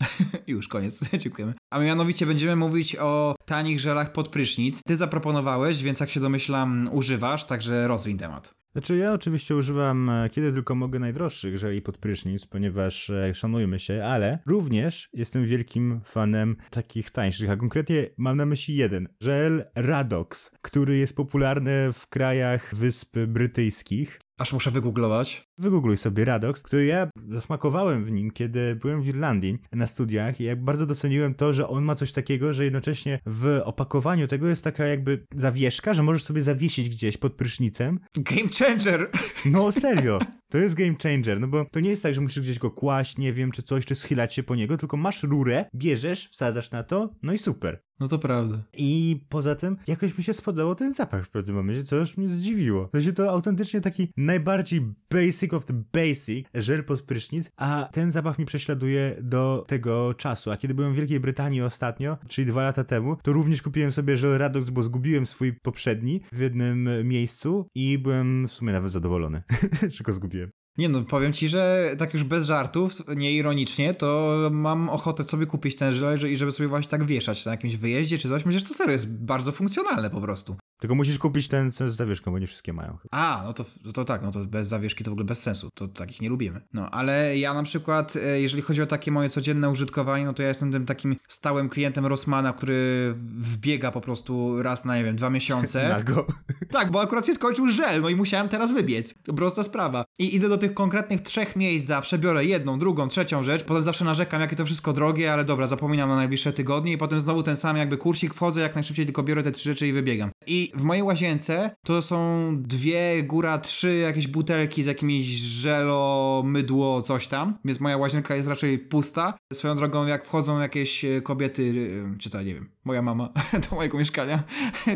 Już, 0.46 0.68
koniec, 0.68 1.00
dziękujemy. 1.22 1.54
A 1.72 1.78
mianowicie 1.78 2.26
będziemy 2.26 2.56
mówić 2.56 2.96
o 2.96 3.34
tanich 3.44 3.80
żelach 3.80 4.12
pod 4.12 4.28
prysznic. 4.28 4.80
Ty 4.86 4.96
zaproponowałeś, 4.96 5.82
więc 5.82 6.00
jak 6.00 6.10
się 6.10 6.20
domyślam, 6.20 6.88
używasz, 6.92 7.44
także 7.44 7.88
rozwiń 7.88 8.18
temat. 8.18 8.54
Znaczy 8.76 8.96
ja 8.96 9.12
oczywiście 9.12 9.56
używam 9.56 10.10
e, 10.10 10.30
kiedy 10.30 10.52
tylko 10.52 10.74
mogę 10.74 10.98
najdroższych 10.98 11.58
żeli 11.58 11.82
pod 11.82 11.98
prysznic, 11.98 12.46
ponieważ 12.46 13.10
e, 13.10 13.34
szanujmy 13.34 13.78
się, 13.78 14.04
ale 14.04 14.38
również 14.46 15.08
jestem 15.12 15.46
wielkim 15.46 16.00
fanem 16.04 16.56
takich 16.70 17.10
tańszych, 17.10 17.50
a 17.50 17.56
konkretnie 17.56 18.06
mam 18.16 18.36
na 18.36 18.46
myśli 18.46 18.76
jeden, 18.76 19.08
żel 19.20 19.64
Radox, 19.74 20.50
który 20.62 20.96
jest 20.96 21.16
popularny 21.16 21.92
w 21.92 22.06
krajach 22.06 22.74
Wysp 22.74 23.18
Brytyjskich. 23.18 24.20
Aż 24.38 24.52
muszę 24.52 24.70
wygooglować. 24.70 25.48
Wygoogluj 25.58 25.96
sobie 25.96 26.24
Radox, 26.24 26.62
który 26.62 26.86
ja 26.86 27.10
zasmakowałem 27.28 28.04
w 28.04 28.10
nim, 28.10 28.30
kiedy 28.30 28.76
byłem 28.76 29.02
w 29.02 29.08
Irlandii 29.08 29.58
na 29.72 29.86
studiach 29.86 30.40
i 30.40 30.44
jak 30.44 30.64
bardzo 30.64 30.86
doceniłem 30.86 31.34
to, 31.34 31.52
że 31.52 31.68
on 31.68 31.84
ma 31.84 31.94
coś 31.94 32.12
takiego, 32.12 32.52
że 32.52 32.64
jednocześnie 32.64 33.18
w 33.26 33.60
opakowaniu 33.64 34.26
tego 34.26 34.48
jest 34.48 34.64
taka 34.64 34.86
jakby 34.86 35.26
zawieszka, 35.34 35.94
że 35.94 36.02
możesz 36.02 36.24
sobie 36.24 36.42
zawiesić 36.42 36.88
gdzieś 36.88 37.16
pod 37.16 37.32
prysznicem. 37.32 38.00
Game 38.16 38.48
changer! 38.58 39.10
No 39.44 39.72
serio! 39.72 40.18
To 40.48 40.58
jest 40.58 40.74
game 40.74 40.94
changer, 41.02 41.40
no 41.40 41.48
bo 41.48 41.64
to 41.64 41.80
nie 41.80 41.90
jest 41.90 42.02
tak, 42.02 42.14
że 42.14 42.20
musisz 42.20 42.42
gdzieś 42.42 42.58
go 42.58 42.70
kłaść, 42.70 43.18
nie 43.18 43.32
wiem, 43.32 43.50
czy 43.52 43.62
coś, 43.62 43.86
czy 43.86 43.94
schylać 43.94 44.34
się 44.34 44.42
po 44.42 44.54
niego, 44.54 44.76
tylko 44.76 44.96
masz 44.96 45.22
rurę, 45.22 45.64
bierzesz, 45.74 46.28
wsadzasz 46.28 46.70
na 46.70 46.82
to, 46.82 47.14
no 47.22 47.32
i 47.32 47.38
super. 47.38 47.82
No 48.00 48.08
to 48.08 48.18
prawda. 48.18 48.62
I 48.76 49.20
poza 49.28 49.54
tym 49.54 49.76
jakoś 49.86 50.18
mi 50.18 50.24
się 50.24 50.34
spodobał 50.34 50.74
ten 50.74 50.94
zapach 50.94 51.24
w 51.24 51.30
pewnym 51.30 51.56
momencie, 51.56 51.82
co 51.82 51.96
już 51.96 52.16
mnie 52.16 52.28
zdziwiło. 52.28 52.88
To 52.92 53.02
się 53.02 53.12
to 53.12 53.30
autentycznie 53.30 53.80
taki 53.80 54.12
najbardziej 54.16 54.80
basic 55.10 55.54
of 55.54 55.66
the 55.66 55.82
basic 55.92 56.46
żel 56.54 56.84
pod 56.84 57.02
prysznic, 57.02 57.50
a 57.56 57.88
ten 57.92 58.12
zapach 58.12 58.38
mi 58.38 58.44
prześladuje 58.44 59.16
do 59.22 59.64
tego 59.68 60.14
czasu. 60.14 60.50
A 60.50 60.56
kiedy 60.56 60.74
byłem 60.74 60.92
w 60.92 60.96
Wielkiej 60.96 61.20
Brytanii 61.20 61.62
ostatnio, 61.62 62.18
czyli 62.28 62.46
dwa 62.46 62.62
lata 62.62 62.84
temu, 62.84 63.16
to 63.22 63.32
również 63.32 63.62
kupiłem 63.62 63.90
sobie 63.90 64.16
żel 64.16 64.38
Radox, 64.38 64.70
bo 64.70 64.82
zgubiłem 64.82 65.26
swój 65.26 65.52
poprzedni 65.52 66.20
w 66.32 66.40
jednym 66.40 66.88
miejscu 67.04 67.68
i 67.74 67.98
byłem 67.98 68.48
w 68.48 68.52
sumie 68.52 68.72
nawet 68.72 68.90
zadowolony, 68.90 69.42
że 69.94 70.04
go 70.04 70.12
zgubiłem. 70.12 70.35
Nie 70.78 70.88
no, 70.88 71.00
powiem 71.04 71.32
ci, 71.32 71.48
że 71.48 71.94
tak 71.98 72.14
już 72.14 72.24
bez 72.24 72.44
żartów, 72.44 72.92
nieironicznie, 73.16 73.94
to 73.94 74.36
mam 74.52 74.88
ochotę 74.88 75.24
sobie 75.24 75.46
kupić 75.46 75.76
ten 75.76 75.92
żel 75.92 76.32
i 76.32 76.36
żeby 76.36 76.52
sobie 76.52 76.68
właśnie 76.68 76.90
tak 76.90 77.04
wieszać 77.04 77.44
na 77.44 77.52
jakimś 77.52 77.76
wyjeździe 77.76 78.18
czy 78.18 78.28
coś. 78.28 78.44
Myślę, 78.44 78.60
że 78.60 78.66
to 78.66 78.74
serio 78.74 78.92
jest 78.92 79.08
bardzo 79.08 79.52
funkcjonalne 79.52 80.10
po 80.10 80.20
prostu. 80.20 80.56
Tylko 80.80 80.94
musisz 80.94 81.18
kupić 81.18 81.48
ten 81.48 81.70
z 81.70 81.76
zawieszką, 81.76 82.30
bo 82.30 82.38
nie 82.38 82.46
wszystkie 82.46 82.72
mają. 82.72 82.98
A, 83.10 83.42
no 83.46 83.52
to, 83.52 83.64
to 83.94 84.04
tak, 84.04 84.22
no 84.22 84.30
to 84.30 84.46
bez 84.46 84.68
zawieszki 84.68 85.04
to 85.04 85.10
w 85.10 85.12
ogóle 85.12 85.24
bez 85.24 85.42
sensu, 85.42 85.68
to 85.74 85.88
takich 85.88 86.20
nie 86.20 86.28
lubimy. 86.28 86.60
No, 86.72 86.90
ale 86.90 87.38
ja 87.38 87.54
na 87.54 87.62
przykład, 87.62 88.16
e, 88.16 88.40
jeżeli 88.40 88.62
chodzi 88.62 88.82
o 88.82 88.86
takie 88.86 89.10
moje 89.10 89.28
codzienne 89.28 89.70
użytkowanie, 89.70 90.24
no 90.24 90.32
to 90.32 90.42
ja 90.42 90.48
jestem 90.48 90.72
tym 90.72 90.86
takim 90.86 91.16
stałym 91.28 91.68
klientem 91.68 92.06
Rossmana, 92.06 92.52
który 92.52 93.14
wbiega 93.38 93.90
po 93.90 94.00
prostu 94.00 94.62
raz 94.62 94.84
na, 94.84 94.96
nie 94.96 95.04
wiem, 95.04 95.16
dwa 95.16 95.30
miesiące. 95.30 95.88
Nago. 95.98 96.26
Tak, 96.70 96.90
bo 96.90 97.00
akurat 97.00 97.26
się 97.26 97.34
skończył 97.34 97.68
żel, 97.68 98.00
no 98.00 98.08
i 98.08 98.16
musiałem 98.16 98.48
teraz 98.48 98.72
wybiec. 98.72 99.14
To 99.22 99.32
prosta 99.32 99.62
sprawa. 99.62 100.04
I 100.18 100.36
idę 100.36 100.48
do 100.48 100.58
tych 100.58 100.74
konkretnych 100.74 101.20
trzech 101.20 101.56
miejsc 101.56 101.86
zawsze, 101.86 102.18
biorę 102.18 102.44
jedną, 102.44 102.78
drugą, 102.78 103.08
trzecią 103.08 103.42
rzecz, 103.42 103.64
potem 103.64 103.82
zawsze 103.82 104.04
narzekam, 104.04 104.40
jakie 104.40 104.56
to 104.56 104.64
wszystko 104.64 104.92
drogie, 104.92 105.32
ale 105.32 105.44
dobra, 105.44 105.66
zapominam 105.66 106.08
na 106.08 106.16
najbliższe 106.16 106.52
tygodnie 106.52 106.92
i 106.92 106.98
potem 106.98 107.20
znowu 107.20 107.42
ten 107.42 107.56
sam 107.56 107.76
jakby 107.76 107.96
kursik, 107.96 108.34
wchodzę 108.34 108.60
jak 108.60 108.74
najszybciej, 108.74 109.06
tylko 109.06 109.22
biorę 109.22 109.42
te 109.42 109.52
trzy 109.52 109.64
rzeczy 109.64 109.88
i 109.88 109.92
wybiegam. 109.92 110.30
I 110.46 110.72
w 110.74 110.82
mojej 110.82 111.02
łazience 111.02 111.70
to 111.86 112.02
są 112.02 112.48
dwie, 112.62 113.22
góra 113.22 113.58
trzy 113.58 113.96
jakieś 113.96 114.26
butelki 114.26 114.82
z 114.82 114.86
jakimiś 114.86 115.26
żelo, 115.36 116.42
mydło, 116.46 117.02
coś 117.02 117.26
tam, 117.26 117.58
więc 117.64 117.80
moja 117.80 117.96
łazienka 117.96 118.34
jest 118.34 118.48
raczej 118.48 118.78
pusta. 118.78 119.34
Swoją 119.52 119.76
drogą, 119.76 120.06
jak 120.06 120.24
wchodzą 120.24 120.60
jakieś 120.60 121.04
kobiety, 121.22 121.90
czy 122.18 122.30
to 122.30 122.42
nie 122.42 122.54
wiem, 122.54 122.75
moja 122.86 123.02
mama 123.02 123.28
do 123.70 123.76
mojego 123.76 123.98
mieszkania, 123.98 124.42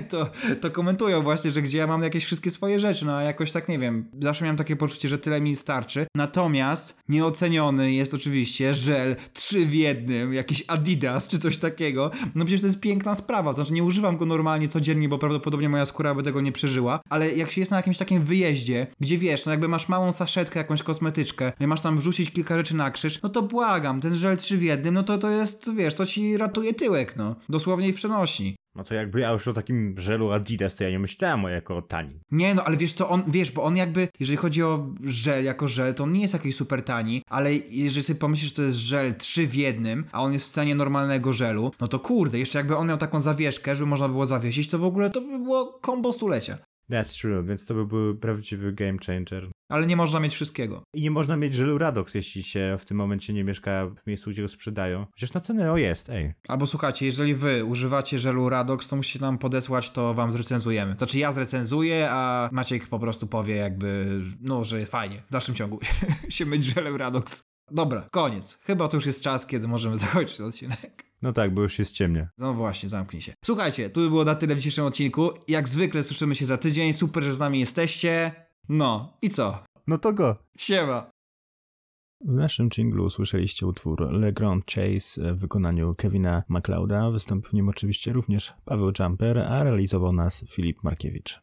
to, 0.09 0.29
to 0.61 0.71
komentują 0.71 1.23
właśnie, 1.23 1.51
że 1.51 1.63
gdzie 1.63 1.79
ja 1.79 1.87
mam 1.87 2.03
jakieś 2.03 2.25
wszystkie 2.25 2.51
swoje 2.51 2.81
rzeczy, 2.81 3.07
no 3.07 3.17
a 3.17 3.23
jakoś 3.23 3.53
tak 3.53 3.69
nie 3.69 3.79
wiem, 3.79 4.05
zawsze 4.21 4.45
miałem 4.45 4.57
takie 4.57 4.77
poczucie, 4.77 5.09
że 5.09 5.19
tyle 5.19 5.41
mi 5.41 5.57
starczy. 5.57 6.07
Natomiast 6.15 6.95
nieoceniony 7.09 7.93
jest 7.93 8.15
oczywiście 8.15 8.75
żel 8.75 9.17
trzy 9.33 9.67
w 9.67 9.75
jednym, 9.75 10.35
jakiś 10.35 10.65
Adidas 10.69 11.29
czy 11.29 11.39
coś 11.39 11.59
takiego. 11.59 12.11
No 12.35 12.45
przecież 12.45 12.61
to 12.61 12.67
jest 12.67 12.81
piękna 12.81 13.15
sprawa, 13.15 13.53
znaczy 13.53 13.73
nie 13.73 13.85
używam 13.85 14.17
go 14.17 14.27
normalnie 14.27 14.69
codziennie, 14.69 15.09
bo 15.09 15.19
prawdopodobnie 15.19 15.69
moja 15.69 15.87
skóra 15.87 16.15
by 16.15 16.23
tego 16.23 16.41
nie 16.41 16.53
przeżyła, 16.53 17.01
ale 17.11 17.33
jak 17.33 17.51
się 17.51 17.61
jest 17.61 17.71
na 17.71 17.77
jakimś 17.77 17.99
takim 17.99 18.23
wyjeździe, 18.23 18.87
gdzie 19.01 19.19
wiesz, 19.19 19.47
no 19.47 19.53
jakby 19.53 19.69
masz 19.69 19.89
małą 19.89 20.13
saszetkę, 20.13 20.61
jakąś 20.61 20.83
kosmetyczkę, 20.83 21.53
i 21.61 21.67
masz 21.67 21.81
tam 21.81 21.99
wrzucić 21.99 22.31
kilka 22.31 22.57
rzeczy 22.57 22.77
na 22.77 22.91
krzyż, 22.91 23.23
no 23.23 23.29
to 23.29 23.43
błagam, 23.43 24.01
ten 24.01 24.15
żel 24.15 24.37
trzy 24.37 24.57
w 24.57 24.63
jednym, 24.63 24.95
no 24.95 25.03
to 25.03 25.19
to 25.19 25.31
jest, 25.31 25.75
wiesz, 25.77 25.95
to 25.95 26.07
ci 26.07 26.37
ratuje 26.37 26.75
tyłek, 26.75 27.17
no. 27.17 27.37
Dosłownie 27.49 27.80
i 27.89 27.93
w 27.93 27.97
przenośni. 27.97 28.57
No 28.75 28.85
to 28.85 28.95
jakby 28.95 29.21
ja 29.21 29.31
już 29.31 29.49
o 29.49 29.53
takim 29.53 29.95
żelu 29.99 30.33
Adidas, 30.33 30.77
to 30.77 30.85
ja 30.85 30.91
nie 30.91 30.99
myślałem 30.99 31.45
o 31.45 31.49
jako 31.49 31.77
o 31.77 31.83
tani. 31.83 32.21
Nie, 32.31 32.55
no 32.55 32.65
ale 32.65 32.77
wiesz 32.77 32.93
co, 32.93 33.09
on, 33.09 33.23
wiesz, 33.29 33.53
bo 33.53 33.63
on 33.63 33.77
jakby, 33.77 34.09
jeżeli 34.21 34.37
chodzi 34.37 34.63
o 34.63 34.95
żel 35.05 35.45
jako 35.45 35.69
żel, 35.69 35.95
to 35.95 36.05
on 36.05 36.13
nie 36.13 36.21
jest 36.21 36.35
jakiś 36.35 36.57
super 36.57 36.83
tani, 36.83 37.23
ale 37.27 37.55
jeżeli 37.55 38.05
sobie 38.05 38.19
pomyślisz, 38.19 38.49
że 38.49 38.57
to 38.57 38.63
jest 38.63 38.79
żel 38.79 39.15
trzy 39.15 39.47
w 39.47 39.55
jednym, 39.55 40.05
a 40.13 40.23
on 40.23 40.33
jest 40.33 40.49
w 40.49 40.53
cenie 40.53 40.75
normalnego 40.75 41.33
żelu, 41.33 41.71
no 41.81 41.89
to 41.89 41.99
kurde, 42.01 42.39
jeszcze 42.39 42.59
jakby 42.59 42.77
on 42.77 42.89
miał 42.89 42.97
taką 42.97 43.21
zawieszkę, 43.21 43.77
żeby 43.77 43.87
można 43.87 44.09
było 44.09 44.27
zawiesić, 44.27 44.69
to 44.69 44.79
w 44.79 44.85
ogóle 44.85 45.11
to 45.11 45.21
by 45.21 45.39
było 45.39 45.67
kombo 45.67 46.13
stulecia. 46.13 46.59
That's 46.91 47.21
true, 47.21 47.43
więc 47.43 47.67
to 47.67 47.75
by 47.75 47.87
był 47.87 48.17
prawdziwy 48.17 48.73
game 48.73 48.99
changer. 49.07 49.49
Ale 49.71 49.87
nie 49.87 49.97
można 49.97 50.21
mieć 50.21 50.35
wszystkiego. 50.35 50.83
I 50.95 51.03
nie 51.03 51.11
można 51.11 51.37
mieć 51.37 51.55
żelu 51.55 51.79
Radox, 51.79 52.15
jeśli 52.15 52.43
się 52.43 52.77
w 52.81 52.85
tym 52.85 52.97
momencie 52.97 53.33
nie 53.33 53.45
mieszka 53.45 53.87
w 53.87 54.07
miejscu, 54.07 54.31
gdzie 54.31 54.43
go 54.43 54.49
sprzedają. 54.49 55.07
Chociaż 55.13 55.33
na 55.33 55.41
cenę 55.41 55.73
o 55.73 55.77
jest, 55.77 56.11
ej. 56.11 56.33
Albo 56.49 56.67
słuchajcie, 56.67 57.07
jeżeli 57.07 57.35
wy 57.35 57.65
używacie 57.65 58.19
żelu 58.19 58.49
Radox, 58.49 58.89
to 58.89 58.97
musicie 58.97 59.19
nam 59.19 59.39
podesłać, 59.39 59.91
to 59.91 60.15
wam 60.15 60.33
zrecenzujemy. 60.33 60.95
Znaczy 60.99 61.19
ja 61.19 61.33
zrecenzuję, 61.33 62.09
a 62.11 62.49
Maciek 62.53 62.89
po 62.89 62.99
prostu 62.99 63.27
powie 63.27 63.57
jakby, 63.57 64.21
no, 64.41 64.65
że 64.65 64.87
fajnie, 64.87 65.23
w 65.27 65.31
dalszym 65.31 65.55
ciągu 65.55 65.79
się 66.29 66.47
myć 66.47 66.65
żelem 66.65 66.97
Radox. 66.97 67.43
Dobra, 67.71 68.07
koniec. 68.11 68.59
Chyba 68.63 68.89
to 68.89 68.97
już 68.97 69.07
jest 69.07 69.21
czas, 69.21 69.47
kiedy 69.47 69.69
możemy 69.69 69.97
zakończyć 70.07 70.37
ten 70.37 70.47
odcinek. 70.47 71.05
No 71.23 71.33
tak, 71.33 71.55
bo 71.55 71.63
już 71.63 71.79
jest 71.79 71.93
ciemnie. 71.93 72.29
No 72.39 72.55
właśnie, 72.55 72.89
zamknij 72.89 73.23
się. 73.23 73.33
Słuchajcie, 73.45 73.91
to 73.91 74.01
by 74.01 74.09
było 74.09 74.25
na 74.25 74.35
tyle 74.35 74.55
w 74.55 74.59
dzisiejszym 74.59 74.85
odcinku. 74.85 75.31
Jak 75.49 75.69
zwykle 75.69 76.03
słyszymy 76.03 76.35
się 76.35 76.47
za 76.47 76.57
tydzień. 76.57 76.93
Super, 76.93 77.25
że 77.25 77.35
z 77.35 77.39
nami 77.39 77.61
jesteście. 77.61 78.33
No 78.73 79.19
i 79.23 79.31
co? 79.31 79.59
No 79.87 79.99
to 79.99 80.13
go. 80.13 80.37
Siema. 80.59 81.11
W 82.21 82.33
naszym 82.33 82.69
jinglu 82.71 83.05
usłyszeliście 83.05 83.67
utwór 83.67 84.13
Le 84.13 84.33
Grand 84.33 84.65
Chase 84.67 85.35
w 85.35 85.41
wykonaniu 85.41 85.95
Kevina 85.95 86.43
MacLeoda. 86.49 87.11
Wystąpił 87.11 87.51
w 87.51 87.53
nim 87.53 87.69
oczywiście 87.69 88.13
również 88.13 88.55
Paweł 88.65 88.93
Jumper, 88.99 89.39
a 89.39 89.63
realizował 89.63 90.13
nas 90.13 90.45
Filip 90.49 90.83
Markiewicz. 90.83 91.41